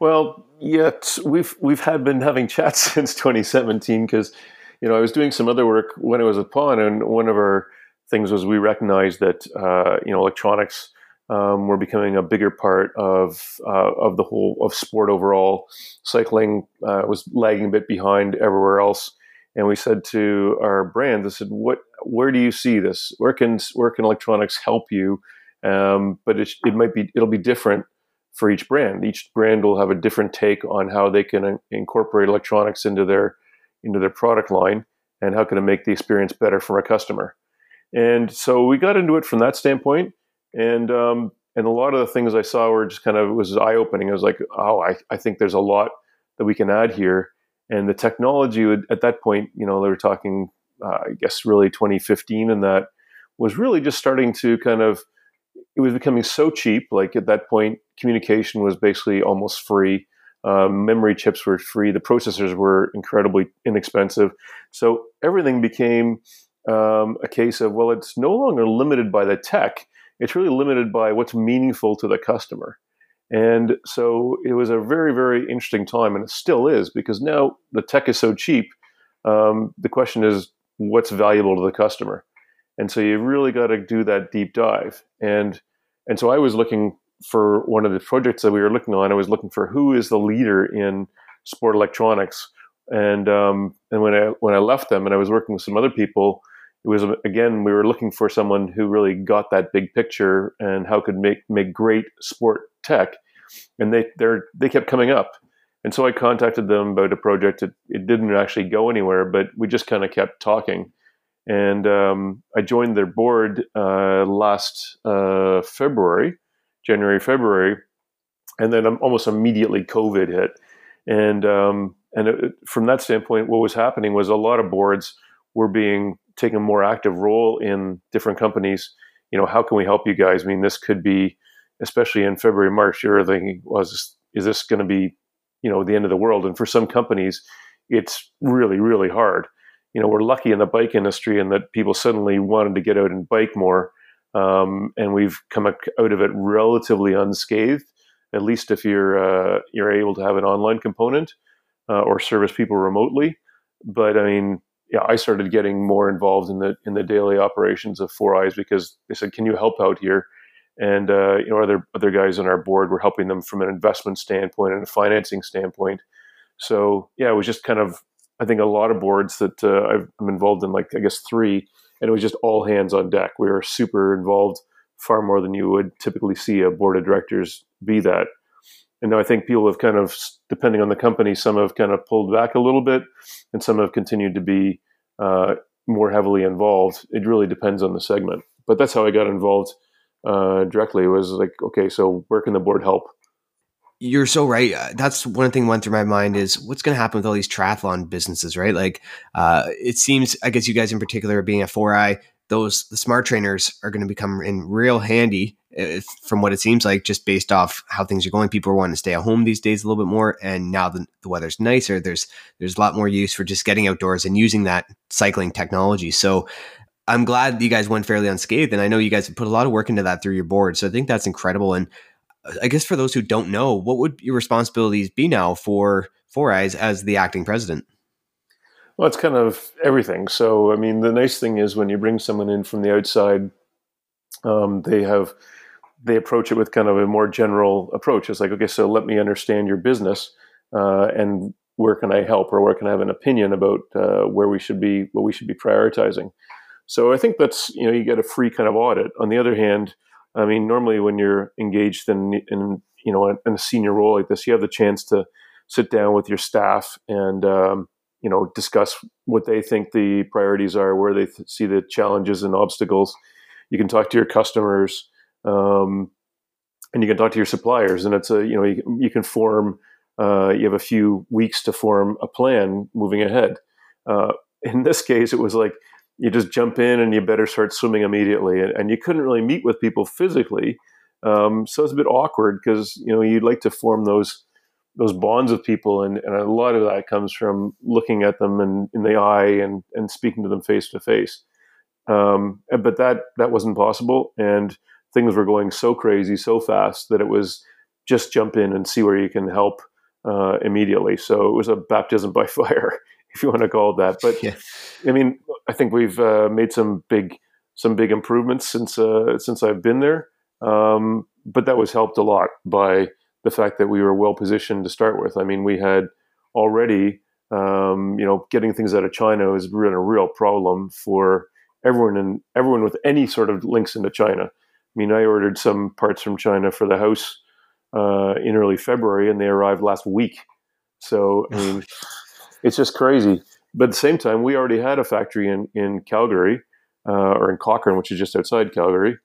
Well, 0.00 0.44
yet 0.60 1.18
we've 1.24 1.54
we've 1.60 1.80
had 1.80 2.04
been 2.04 2.20
having 2.20 2.48
chats 2.48 2.80
since 2.92 3.14
2017 3.14 4.06
because 4.06 4.32
you 4.80 4.88
know 4.88 4.96
I 4.96 5.00
was 5.00 5.12
doing 5.12 5.30
some 5.30 5.48
other 5.48 5.66
work 5.66 5.92
when 5.96 6.20
I 6.20 6.24
was 6.24 6.38
at 6.38 6.50
Pon, 6.50 6.78
and 6.78 7.04
one 7.04 7.28
of 7.28 7.36
our 7.36 7.68
things 8.10 8.30
was 8.30 8.44
we 8.44 8.58
recognized 8.58 9.20
that 9.20 9.46
uh, 9.56 9.98
you 10.04 10.12
know 10.12 10.20
electronics 10.20 10.90
um, 11.30 11.68
were 11.68 11.76
becoming 11.76 12.16
a 12.16 12.22
bigger 12.22 12.50
part 12.50 12.92
of 12.96 13.58
uh, 13.66 13.92
of 13.94 14.16
the 14.16 14.24
whole 14.24 14.56
of 14.60 14.74
sport 14.74 15.10
overall. 15.10 15.68
Cycling 16.02 16.66
uh, 16.86 17.02
was 17.06 17.24
lagging 17.32 17.66
a 17.66 17.70
bit 17.70 17.88
behind 17.88 18.34
everywhere 18.34 18.80
else, 18.80 19.12
and 19.56 19.66
we 19.66 19.76
said 19.76 20.04
to 20.10 20.58
our 20.62 20.84
brand, 20.84 21.26
"I 21.26 21.28
said, 21.28 21.48
what? 21.48 21.78
Where 22.02 22.30
do 22.30 22.38
you 22.38 22.50
see 22.50 22.78
this? 22.78 23.12
Where 23.18 23.32
can 23.32 23.58
where 23.74 23.90
can 23.90 24.04
electronics 24.04 24.58
help 24.64 24.84
you?" 24.90 25.20
Um, 25.62 26.18
but 26.26 26.38
it, 26.38 26.50
it 26.64 26.74
might 26.74 26.94
be 26.94 27.10
it'll 27.14 27.28
be 27.28 27.38
different 27.38 27.86
for 28.34 28.50
each 28.50 28.68
brand. 28.68 29.04
Each 29.04 29.30
brand 29.34 29.64
will 29.64 29.78
have 29.78 29.90
a 29.90 29.94
different 29.94 30.32
take 30.32 30.64
on 30.64 30.88
how 30.88 31.08
they 31.08 31.24
can 31.24 31.58
incorporate 31.70 32.28
electronics 32.28 32.84
into 32.84 33.04
their 33.04 33.36
into 33.82 33.98
their 33.98 34.10
product 34.10 34.50
line 34.50 34.84
and 35.20 35.34
how 35.34 35.44
can 35.44 35.58
it 35.58 35.62
make 35.62 35.84
the 35.84 35.92
experience 35.92 36.32
better 36.32 36.60
for 36.60 36.78
a 36.78 36.82
customer. 36.82 37.36
And 37.94 38.32
so 38.32 38.66
we 38.66 38.76
got 38.76 38.96
into 38.96 39.16
it 39.16 39.24
from 39.24 39.38
that 39.38 39.56
standpoint, 39.56 40.12
and 40.52 40.90
um, 40.90 41.32
and 41.56 41.66
a 41.66 41.70
lot 41.70 41.94
of 41.94 42.00
the 42.00 42.12
things 42.12 42.34
I 42.34 42.42
saw 42.42 42.68
were 42.70 42.86
just 42.86 43.04
kind 43.04 43.16
of 43.16 43.34
was 43.34 43.56
eye 43.56 43.76
opening. 43.76 44.08
I 44.08 44.12
was 44.12 44.22
like, 44.22 44.38
oh, 44.56 44.80
I, 44.80 44.96
I 45.10 45.16
think 45.16 45.38
there's 45.38 45.54
a 45.54 45.60
lot 45.60 45.90
that 46.38 46.44
we 46.44 46.54
can 46.54 46.70
add 46.70 46.92
here. 46.92 47.30
And 47.70 47.88
the 47.88 47.94
technology 47.94 48.64
would, 48.66 48.82
at 48.90 49.00
that 49.00 49.22
point, 49.22 49.50
you 49.54 49.66
know, 49.66 49.82
they 49.82 49.88
were 49.88 49.96
talking, 49.96 50.48
uh, 50.84 50.98
I 51.06 51.12
guess, 51.18 51.44
really 51.44 51.70
2015, 51.70 52.50
and 52.50 52.62
that 52.62 52.88
was 53.38 53.56
really 53.56 53.80
just 53.80 53.98
starting 53.98 54.32
to 54.34 54.58
kind 54.58 54.82
of 54.82 55.00
it 55.76 55.80
was 55.80 55.92
becoming 55.92 56.22
so 56.22 56.50
cheap. 56.50 56.88
Like 56.90 57.16
at 57.16 57.26
that 57.26 57.48
point, 57.48 57.78
communication 57.98 58.62
was 58.62 58.76
basically 58.76 59.22
almost 59.22 59.62
free. 59.62 60.06
Um, 60.44 60.84
memory 60.84 61.14
chips 61.14 61.46
were 61.46 61.58
free. 61.58 61.90
The 61.90 62.00
processors 62.00 62.54
were 62.54 62.90
incredibly 62.94 63.46
inexpensive. 63.64 64.30
So 64.72 65.04
everything 65.22 65.60
became 65.62 66.18
um, 66.70 67.16
a 67.22 67.28
case 67.28 67.60
of 67.60 67.72
well, 67.72 67.90
it's 67.90 68.16
no 68.18 68.30
longer 68.30 68.68
limited 68.68 69.10
by 69.10 69.24
the 69.24 69.36
tech. 69.36 69.86
It's 70.20 70.36
really 70.36 70.50
limited 70.50 70.92
by 70.92 71.12
what's 71.12 71.34
meaningful 71.34 71.96
to 71.96 72.08
the 72.08 72.18
customer. 72.18 72.78
And 73.30 73.76
so 73.86 74.36
it 74.44 74.52
was 74.52 74.70
a 74.70 74.78
very, 74.78 75.14
very 75.14 75.42
interesting 75.42 75.86
time, 75.86 76.14
and 76.14 76.24
it 76.24 76.30
still 76.30 76.68
is 76.68 76.90
because 76.90 77.20
now 77.20 77.56
the 77.72 77.82
tech 77.82 78.08
is 78.08 78.18
so 78.18 78.34
cheap. 78.34 78.66
Um, 79.24 79.74
the 79.78 79.88
question 79.88 80.24
is, 80.24 80.50
what's 80.76 81.10
valuable 81.10 81.56
to 81.56 81.62
the 81.62 81.72
customer? 81.72 82.24
And 82.76 82.90
so 82.90 83.00
you 83.00 83.18
really 83.18 83.52
got 83.52 83.68
to 83.68 83.78
do 83.78 84.04
that 84.04 84.32
deep 84.32 84.52
dive. 84.52 85.02
And 85.20 85.60
and 86.06 86.18
so 86.18 86.30
I 86.30 86.38
was 86.38 86.54
looking 86.54 86.96
for 87.24 87.60
one 87.60 87.86
of 87.86 87.92
the 87.92 88.00
projects 88.00 88.42
that 88.42 88.52
we 88.52 88.60
were 88.60 88.72
looking 88.72 88.94
on. 88.94 89.10
I 89.10 89.14
was 89.14 89.28
looking 89.28 89.50
for 89.50 89.66
who 89.66 89.94
is 89.94 90.08
the 90.08 90.18
leader 90.18 90.66
in 90.66 91.06
sport 91.44 91.74
electronics. 91.74 92.50
And 92.88 93.28
um, 93.28 93.74
and 93.90 94.02
when 94.02 94.14
I 94.14 94.32
when 94.40 94.54
I 94.54 94.58
left 94.58 94.90
them 94.90 95.06
and 95.06 95.14
I 95.14 95.18
was 95.18 95.30
working 95.30 95.54
with 95.54 95.62
some 95.62 95.76
other 95.76 95.90
people, 95.90 96.42
it 96.84 96.88
was 96.88 97.04
again 97.24 97.64
we 97.64 97.72
were 97.72 97.86
looking 97.86 98.10
for 98.10 98.28
someone 98.28 98.68
who 98.68 98.86
really 98.86 99.14
got 99.14 99.50
that 99.50 99.72
big 99.72 99.92
picture 99.94 100.54
and 100.60 100.86
how 100.86 101.00
could 101.00 101.18
make 101.18 101.38
make 101.48 101.72
great 101.72 102.06
sport 102.20 102.62
tech. 102.82 103.16
And 103.78 103.92
they 103.92 104.06
they 104.18 104.26
they 104.54 104.68
kept 104.68 104.86
coming 104.86 105.10
up. 105.10 105.32
And 105.82 105.92
so 105.92 106.06
I 106.06 106.12
contacted 106.12 106.68
them 106.68 106.92
about 106.92 107.12
a 107.12 107.16
project. 107.16 107.62
It, 107.62 107.72
it 107.90 108.06
didn't 108.06 108.34
actually 108.34 108.70
go 108.70 108.88
anywhere, 108.88 109.26
but 109.26 109.48
we 109.56 109.68
just 109.68 109.86
kind 109.86 110.02
of 110.02 110.10
kept 110.10 110.40
talking 110.40 110.92
and 111.46 111.86
um, 111.86 112.42
I 112.56 112.62
joined 112.62 112.96
their 112.96 113.06
board 113.06 113.64
uh, 113.76 114.24
last 114.24 114.96
uh, 115.04 115.62
February, 115.62 116.34
January, 116.84 117.20
February, 117.20 117.76
and 118.58 118.72
then 118.72 118.86
almost 118.86 119.26
immediately 119.26 119.82
COVID 119.84 120.28
hit, 120.28 120.52
and 121.06 121.44
um, 121.44 121.94
and 122.14 122.28
it, 122.28 122.52
from 122.66 122.86
that 122.86 123.02
standpoint, 123.02 123.48
what 123.48 123.58
was 123.58 123.74
happening 123.74 124.14
was 124.14 124.28
a 124.28 124.36
lot 124.36 124.60
of 124.60 124.70
boards 124.70 125.14
were 125.54 125.68
being 125.68 126.16
taking 126.36 126.56
a 126.56 126.60
more 126.60 126.84
active 126.84 127.16
role 127.18 127.58
in 127.58 128.00
different 128.12 128.38
companies. 128.38 128.92
You 129.30 129.38
know, 129.38 129.46
how 129.46 129.62
can 129.62 129.76
we 129.76 129.84
help 129.84 130.02
you 130.06 130.14
guys? 130.14 130.44
I 130.44 130.46
mean, 130.46 130.62
this 130.62 130.78
could 130.78 131.02
be, 131.02 131.36
especially 131.82 132.24
in 132.24 132.36
February, 132.36 132.70
March. 132.70 133.02
You're 133.02 133.24
thinking, 133.24 133.62
was 133.64 134.16
is 134.34 134.44
this 134.44 134.64
going 134.64 134.80
to 134.80 134.84
be, 134.84 135.14
you 135.62 135.70
know, 135.70 135.84
the 135.84 135.94
end 135.94 136.04
of 136.04 136.10
the 136.10 136.16
world? 136.16 136.44
And 136.44 136.56
for 136.56 136.66
some 136.66 136.86
companies, 136.86 137.42
it's 137.88 138.32
really, 138.40 138.80
really 138.80 139.08
hard 139.08 139.46
you 139.94 140.02
know, 140.02 140.08
we're 140.08 140.22
lucky 140.22 140.50
in 140.50 140.58
the 140.58 140.66
bike 140.66 140.94
industry 140.94 141.40
in 141.40 141.48
that 141.50 141.72
people 141.72 141.94
suddenly 141.94 142.38
wanted 142.38 142.74
to 142.74 142.80
get 142.80 142.98
out 142.98 143.12
and 143.12 143.28
bike 143.28 143.52
more. 143.54 143.92
Um, 144.34 144.92
and 144.96 145.14
we've 145.14 145.38
come 145.50 145.66
out 145.66 146.12
of 146.12 146.20
it 146.20 146.30
relatively 146.34 147.14
unscathed, 147.14 147.84
at 148.34 148.42
least 148.42 148.72
if 148.72 148.84
you're, 148.84 149.56
uh, 149.56 149.60
you're 149.72 149.92
able 149.92 150.14
to 150.16 150.22
have 150.22 150.36
an 150.36 150.44
online 150.44 150.80
component 150.80 151.32
uh, 151.88 152.00
or 152.00 152.18
service 152.18 152.50
people 152.50 152.76
remotely. 152.76 153.36
But 153.84 154.18
I 154.18 154.24
mean, 154.24 154.60
yeah, 154.90 155.00
I 155.06 155.16
started 155.16 155.50
getting 155.50 155.86
more 155.86 156.08
involved 156.08 156.50
in 156.50 156.58
the 156.58 156.76
in 156.86 156.94
the 156.94 157.02
daily 157.02 157.38
operations 157.38 158.00
of 158.00 158.12
4iiii 158.12 158.56
because 158.56 158.96
they 159.08 159.14
said, 159.14 159.32
"Can 159.32 159.46
you 159.46 159.56
help 159.56 159.74
out 159.80 159.98
here?" 159.98 160.26
And 160.78 161.10
uh, 161.10 161.36
you 161.38 161.50
know, 161.50 161.62
other 161.62 161.86
other 161.94 162.10
guys 162.10 162.38
on 162.38 162.46
our 162.46 162.62
board 162.62 162.90
were 162.90 162.98
helping 162.98 163.28
them 163.28 163.42
from 163.42 163.62
an 163.62 163.68
investment 163.68 164.18
standpoint 164.18 164.74
and 164.74 164.82
a 164.82 164.86
financing 164.86 165.42
standpoint. 165.42 166.00
So 166.58 167.10
yeah, 167.16 167.30
it 167.30 167.34
was 167.34 167.46
just 167.46 167.64
kind 167.64 167.78
of 167.78 168.02
I 168.40 168.44
think 168.44 168.60
a 168.60 168.64
lot 168.64 168.90
of 168.90 169.00
boards 169.00 169.38
that 169.38 169.62
uh, 169.62 170.04
I'm 170.20 170.28
involved 170.28 170.64
in, 170.64 170.72
like 170.72 170.94
I 170.94 171.00
guess 171.00 171.18
three, 171.28 171.66
and 172.00 172.08
it 172.08 172.12
was 172.12 172.22
just 172.22 172.36
all 172.42 172.64
hands 172.64 172.92
on 172.92 173.10
deck. 173.10 173.32
We 173.38 173.48
were 173.48 173.62
super 173.62 174.14
involved, 174.14 174.60
far 174.98 175.22
more 175.22 175.40
than 175.40 175.54
you 175.54 175.70
would 175.70 175.92
typically 176.00 176.34
see 176.34 176.60
a 176.60 176.70
board 176.70 176.96
of 176.96 177.04
directors 177.04 177.64
be 177.84 178.00
that. 178.00 178.26
And 179.04 179.14
I 179.14 179.22
think 179.22 179.44
people 179.44 179.66
have 179.66 179.78
kind 179.78 179.98
of, 179.98 180.16
depending 180.48 180.80
on 180.80 180.88
the 180.88 180.96
company, 180.96 181.34
some 181.34 181.56
have 181.56 181.74
kind 181.74 181.92
of 181.92 182.06
pulled 182.06 182.32
back 182.32 182.54
a 182.54 182.58
little 182.58 182.82
bit, 182.82 183.02
and 183.52 183.62
some 183.62 183.78
have 183.78 183.92
continued 183.92 184.34
to 184.34 184.40
be 184.40 184.80
uh, 185.18 185.56
more 185.86 186.10
heavily 186.10 186.42
involved. 186.42 187.06
It 187.10 187.26
really 187.26 187.46
depends 187.46 187.82
on 187.82 187.92
the 187.92 188.00
segment. 188.00 188.44
But 188.66 188.78
that's 188.78 188.94
how 188.94 189.04
I 189.04 189.10
got 189.10 189.26
involved 189.26 189.74
uh, 190.26 190.64
directly. 190.64 191.04
It 191.04 191.08
was 191.08 191.30
like, 191.32 191.50
okay, 191.62 191.90
so 191.90 192.24
where 192.28 192.40
can 192.40 192.54
the 192.54 192.60
board 192.60 192.82
help? 192.82 193.10
you're 194.00 194.26
so 194.26 194.46
right. 194.46 194.74
Uh, 194.74 194.88
that's 194.96 195.26
one 195.26 195.50
thing 195.50 195.66
went 195.66 195.84
through 195.84 195.92
my 195.92 196.04
mind 196.04 196.36
is 196.36 196.58
what's 196.60 196.82
going 196.82 196.94
to 196.94 197.00
happen 197.00 197.18
with 197.18 197.26
all 197.26 197.32
these 197.32 197.48
triathlon 197.48 198.10
businesses, 198.10 198.56
right? 198.56 198.74
Like, 198.74 199.00
uh, 199.34 199.68
it 199.80 199.96
seems, 199.96 200.36
I 200.42 200.50
guess 200.50 200.66
you 200.68 200.74
guys 200.74 200.92
in 200.92 200.98
particular, 200.98 201.38
are 201.38 201.42
being 201.42 201.62
a 201.62 201.66
four 201.66 201.94
eye, 201.94 202.18
those 202.48 202.88
the 202.88 202.96
smart 202.96 203.26
trainers 203.26 203.78
are 203.82 203.90
going 203.90 204.02
to 204.02 204.08
become 204.08 204.42
in 204.42 204.68
real 204.68 204.98
handy 204.98 205.56
uh, 205.78 205.82
if, 205.82 206.04
from 206.22 206.42
what 206.42 206.52
it 206.52 206.60
seems 206.60 206.84
like, 206.84 207.04
just 207.04 207.26
based 207.26 207.50
off 207.50 207.82
how 207.88 208.04
things 208.04 208.26
are 208.26 208.30
going. 208.30 208.48
People 208.48 208.72
are 208.72 208.76
wanting 208.76 208.94
to 208.94 208.98
stay 208.98 209.14
at 209.14 209.22
home 209.22 209.44
these 209.44 209.60
days 209.60 209.82
a 209.82 209.88
little 209.88 210.04
bit 210.04 210.10
more, 210.10 210.38
and 210.42 210.70
now 210.70 210.88
the, 210.88 211.06
the 211.22 211.28
weather's 211.28 211.58
nicer. 211.58 212.00
There's 212.00 212.26
there's 212.58 212.76
a 212.76 212.80
lot 212.80 212.94
more 212.94 213.08
use 213.08 213.34
for 213.34 213.44
just 213.44 213.64
getting 213.64 213.88
outdoors 213.88 214.24
and 214.24 214.36
using 214.36 214.64
that 214.64 214.86
cycling 215.10 215.50
technology. 215.50 216.10
So 216.10 216.48
I'm 217.06 217.24
glad 217.24 217.60
you 217.60 217.68
guys 217.68 217.88
went 217.88 218.06
fairly 218.06 218.28
unscathed, 218.28 218.72
and 218.72 218.80
I 218.80 218.88
know 218.88 218.98
you 218.98 219.10
guys 219.10 219.26
have 219.26 219.36
put 219.36 219.46
a 219.46 219.50
lot 219.50 219.66
of 219.66 219.72
work 219.72 219.90
into 219.90 220.02
that 220.02 220.22
through 220.22 220.34
your 220.34 220.44
board. 220.44 220.76
So 220.76 220.86
I 220.86 220.90
think 220.90 221.08
that's 221.08 221.26
incredible. 221.26 221.74
And 221.74 221.88
uh, 222.44 222.52
I 222.62 222.68
guess 222.68 222.84
for 222.84 222.96
those 222.96 223.14
who 223.14 223.22
don't 223.22 223.50
know, 223.50 223.74
what 223.74 223.98
would 223.98 224.20
your 224.20 224.34
responsibilities 224.34 225.10
be 225.10 225.28
now 225.28 225.54
for 225.54 226.08
4iiii 226.34 226.74
as 226.74 227.04
the 227.04 227.16
acting 227.16 227.44
president? 227.44 227.84
Well, 228.96 229.08
it's 229.08 229.16
kind 229.16 229.34
of 229.36 229.70
everything. 229.82 230.28
So, 230.28 230.72
I 230.72 230.76
mean, 230.76 231.00
the 231.00 231.12
nice 231.12 231.38
thing 231.38 231.58
is 231.58 231.74
when 231.74 231.88
you 231.88 231.98
bring 231.98 232.18
someone 232.18 232.48
in 232.48 232.62
from 232.62 232.82
the 232.82 232.94
outside, 232.94 233.50
um, 234.44 234.82
they 234.82 235.02
have 235.02 235.34
they 236.02 236.16
approach 236.16 236.52
it 236.52 236.56
with 236.56 236.70
kind 236.72 236.88
of 236.88 236.98
a 236.98 237.06
more 237.06 237.26
general 237.28 237.90
approach. 237.94 238.28
It's 238.30 238.40
like, 238.40 238.50
okay, 238.52 238.66
so 238.66 238.90
let 238.90 239.06
me 239.06 239.18
understand 239.18 239.68
your 239.68 239.78
business, 239.78 240.32
uh, 240.76 241.08
and 241.16 241.54
where 241.76 241.94
can 241.96 242.12
I 242.12 242.22
help, 242.24 242.52
or 242.52 242.60
where 242.62 242.74
can 242.74 242.86
I 242.86 242.90
have 242.90 243.00
an 243.00 243.10
opinion 243.10 243.52
about 243.52 243.80
uh, 243.96 244.22
where 244.24 244.48
we 244.48 244.58
should 244.58 244.80
be, 244.80 245.08
what 245.12 245.22
we 245.22 245.32
should 245.32 245.48
be 245.48 245.54
prioritizing. 245.54 246.30
So, 246.86 247.12
I 247.12 247.16
think 247.16 247.36
that's 247.38 247.70
you 247.74 247.86
know, 247.86 247.92
you 247.92 248.04
get 248.04 248.18
a 248.18 248.22
free 248.22 248.50
kind 248.50 248.68
of 248.68 248.76
audit. 248.76 249.10
On 249.20 249.28
the 249.28 249.38
other 249.38 249.56
hand, 249.56 249.94
I 250.36 250.44
mean, 250.46 250.68
normally 250.68 251.00
when 251.00 251.18
you're 251.18 251.52
engaged 251.60 252.08
in, 252.08 252.42
in 252.48 252.82
you 253.04 253.12
know 253.12 253.28
in 253.46 253.54
a 253.54 253.58
senior 253.58 253.92
role 253.92 254.16
like 254.16 254.28
this, 254.28 254.46
you 254.46 254.52
have 254.52 254.62
the 254.62 254.68
chance 254.68 255.04
to 255.06 255.24
sit 255.68 255.90
down 255.90 256.14
with 256.14 256.28
your 256.28 256.38
staff 256.38 256.98
and 257.08 257.44
um, 257.44 257.88
you 258.24 258.30
know 258.30 258.50
discuss 258.54 258.96
what 259.26 259.44
they 259.44 259.60
think 259.60 259.92
the 259.92 260.24
priorities 260.32 260.74
are, 260.74 260.96
where 260.96 261.12
they 261.12 261.26
th- 261.26 261.48
see 261.48 261.66
the 261.66 261.82
challenges 261.88 262.42
and 262.42 262.54
obstacles. 262.54 263.14
You 263.68 263.76
can 263.76 263.86
talk 263.86 264.08
to 264.10 264.16
your 264.16 264.26
customers, 264.26 265.08
um, 265.44 266.10
and 266.94 267.02
you 267.02 267.08
can 267.08 267.18
talk 267.18 267.32
to 267.32 267.38
your 267.38 267.46
suppliers, 267.46 268.06
and 268.06 268.14
it's 268.14 268.30
a 268.30 268.46
you 268.46 268.56
know 268.56 268.64
you, 268.64 268.98
you 268.98 269.10
can 269.10 269.22
form. 269.22 269.78
Uh, 270.18 270.54
you 270.56 270.64
have 270.64 270.72
a 270.72 270.78
few 270.78 271.26
weeks 271.28 271.62
to 271.64 271.72
form 271.72 272.16
a 272.22 272.28
plan 272.28 272.88
moving 272.94 273.20
ahead. 273.20 273.56
Uh, 274.08 274.32
in 274.62 274.84
this 274.84 275.02
case, 275.02 275.32
it 275.32 275.40
was 275.40 275.54
like 275.54 275.74
you 276.18 276.30
just 276.30 276.52
jump 276.52 276.78
in 276.78 277.00
and 277.00 277.12
you 277.12 277.20
better 277.20 277.46
start 277.46 277.72
swimming 277.72 278.02
immediately. 278.02 278.60
And, 278.60 278.70
and 278.72 278.90
you 278.90 278.96
couldn't 278.96 279.22
really 279.22 279.40
meet 279.42 279.64
with 279.64 279.80
people 279.80 280.06
physically, 280.06 280.78
um, 281.24 281.66
so 281.66 281.82
it's 281.82 281.92
a 281.92 281.96
bit 281.96 282.06
awkward 282.06 282.60
because 282.64 282.96
you 283.04 283.12
know 283.12 283.20
you'd 283.20 283.42
like 283.42 283.60
to 283.60 283.70
form 283.70 284.04
those 284.04 284.44
those 284.96 285.12
bonds 285.12 285.50
with 285.50 285.64
people, 285.64 286.02
and, 286.02 286.18
and 286.18 286.34
a 286.34 286.50
lot 286.50 286.74
of 286.74 286.84
that 286.84 287.06
comes 287.06 287.32
from 287.32 287.74
looking 287.82 288.22
at 288.22 288.38
them 288.38 288.60
in, 288.60 288.88
in 288.94 289.02
the 289.02 289.16
eye 289.16 289.46
and 289.46 289.82
and 289.94 290.10
speaking 290.10 290.42
to 290.42 290.48
them 290.48 290.62
face 290.62 290.88
to 290.90 291.00
face. 291.00 291.42
But 292.06 292.96
that 292.98 293.22
that 293.38 293.50
wasn't 293.50 293.76
possible, 293.76 294.32
and 294.38 294.76
things 295.12 295.34
were 295.36 295.44
going 295.44 295.70
so 295.70 295.94
crazy 295.94 296.36
so 296.36 296.60
fast 296.60 297.08
that 297.08 297.20
it 297.20 297.28
was 297.28 297.64
just 298.06 298.32
jump 298.32 298.56
in 298.56 298.72
and 298.72 298.86
see 298.86 299.02
where 299.02 299.16
you 299.16 299.30
can 299.30 299.48
help 299.48 299.80
uh, 300.24 300.58
immediately. 300.62 301.16
So 301.16 301.48
it 301.48 301.52
was 301.52 301.68
a 301.68 301.76
baptism 301.76 302.32
by 302.32 302.46
fire, 302.48 302.98
if 303.34 303.42
you 303.42 303.48
want 303.48 303.62
to 303.62 303.68
call 303.68 303.92
it 303.92 303.96
that. 303.98 304.18
But 304.20 304.42
yeah. 304.42 304.56
I 305.06 305.12
mean, 305.12 305.38
I 305.68 305.72
think 305.72 305.92
we've 305.92 306.18
uh, 306.18 306.48
made 306.50 306.72
some 306.72 307.04
big 307.08 307.38
some 307.76 307.96
big 307.96 308.12
improvements 308.12 308.68
since 308.68 308.98
uh, 308.98 309.38
since 309.38 309.62
I've 309.62 309.82
been 309.82 310.00
there. 310.00 310.28
Um, 310.60 311.26
but 311.44 311.66
that 311.66 311.76
was 311.76 311.92
helped 311.92 312.18
a 312.18 312.22
lot 312.22 312.48
by 312.64 313.08
the 313.44 313.50
fact 313.50 313.78
that 313.78 313.88
we 313.88 314.02
were 314.02 314.14
well 314.14 314.34
positioned 314.34 314.84
to 314.84 314.90
start 314.90 315.20
with. 315.20 315.36
I 315.36 315.44
mean, 315.44 315.64
we 315.64 315.78
had 315.78 316.08
already, 316.54 317.20
um, 317.50 318.18
you 318.18 318.24
know, 318.24 318.46
getting 318.50 318.72
things 318.72 318.94
out 318.94 319.04
of 319.04 319.12
China 319.12 319.52
has 319.52 319.66
been 319.66 319.84
a 319.84 320.00
real 320.00 320.28
problem 320.28 320.90
for 320.90 321.48
everyone 321.84 322.16
and 322.16 322.40
everyone 322.56 322.82
with 322.82 322.96
any 323.04 323.26
sort 323.26 323.50
of 323.50 323.64
links 323.64 323.94
into 323.94 324.10
China. 324.10 324.44
I 324.44 324.96
mean, 324.96 325.12
I 325.12 325.24
ordered 325.24 325.58
some 325.58 325.94
parts 325.96 326.22
from 326.22 326.36
China 326.36 326.72
for 326.72 326.88
the 326.88 326.96
house 326.96 327.38
uh, 327.94 328.34
in 328.42 328.56
early 328.56 328.76
February, 328.76 329.30
and 329.30 329.40
they 329.40 329.46
arrived 329.46 329.82
last 329.82 330.06
week. 330.06 330.38
So 331.00 331.46
I 331.52 331.56
mean, 331.56 331.84
it's 332.62 332.76
just 332.76 332.94
crazy. 332.94 333.42
But 333.74 333.84
at 333.84 333.90
the 333.90 333.96
same 333.96 334.18
time, 334.18 334.42
we 334.42 334.56
already 334.56 334.78
had 334.78 334.98
a 334.98 335.04
factory 335.04 335.48
in 335.48 335.68
in 335.74 336.00
Calgary 336.00 336.60
uh, 337.06 337.12
or 337.12 337.50
in 337.50 337.58
Cochrane, 337.58 337.96
which 337.96 338.10
is 338.10 338.18
just 338.18 338.36
outside 338.36 338.72
Calgary, 338.72 339.18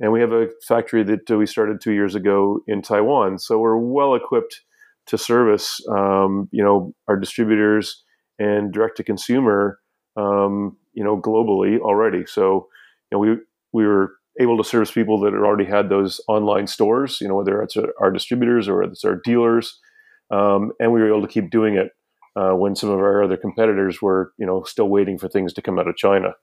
and 0.00 0.12
we 0.12 0.20
have 0.20 0.32
a 0.32 0.48
factory 0.66 1.02
that 1.04 1.30
we 1.30 1.46
started 1.46 1.80
two 1.80 1.92
years 1.92 2.14
ago 2.14 2.60
in 2.66 2.82
Taiwan. 2.82 3.38
So 3.38 3.58
we're 3.58 3.76
well 3.76 4.14
equipped 4.14 4.60
to 5.06 5.18
service, 5.18 5.80
um, 5.90 6.48
you 6.50 6.62
know, 6.64 6.94
our 7.08 7.16
distributors 7.16 8.02
and 8.38 8.72
direct 8.72 8.96
to 8.96 9.04
consumer, 9.04 9.78
um, 10.16 10.76
you 10.94 11.04
know, 11.04 11.20
globally 11.20 11.78
already. 11.78 12.26
So, 12.26 12.68
you 13.10 13.16
know, 13.16 13.18
we 13.18 13.36
we 13.72 13.86
were 13.86 14.12
able 14.40 14.56
to 14.56 14.64
service 14.64 14.90
people 14.90 15.20
that 15.20 15.34
already 15.34 15.64
had 15.64 15.88
those 15.88 16.20
online 16.26 16.66
stores, 16.66 17.20
you 17.20 17.28
know, 17.28 17.36
whether 17.36 17.62
it's 17.62 17.76
our 18.00 18.10
distributors 18.10 18.68
or 18.68 18.82
it's 18.82 19.04
our 19.04 19.20
dealers, 19.24 19.78
um, 20.30 20.72
and 20.80 20.92
we 20.92 21.00
were 21.00 21.08
able 21.08 21.22
to 21.22 21.32
keep 21.32 21.50
doing 21.50 21.76
it 21.76 21.92
uh, 22.36 22.52
when 22.52 22.74
some 22.74 22.90
of 22.90 22.98
our 22.98 23.22
other 23.22 23.36
competitors 23.36 24.02
were, 24.02 24.32
you 24.38 24.46
know, 24.46 24.64
still 24.64 24.88
waiting 24.88 25.18
for 25.18 25.28
things 25.28 25.52
to 25.52 25.62
come 25.62 25.78
out 25.78 25.86
of 25.86 25.96
China. 25.96 26.34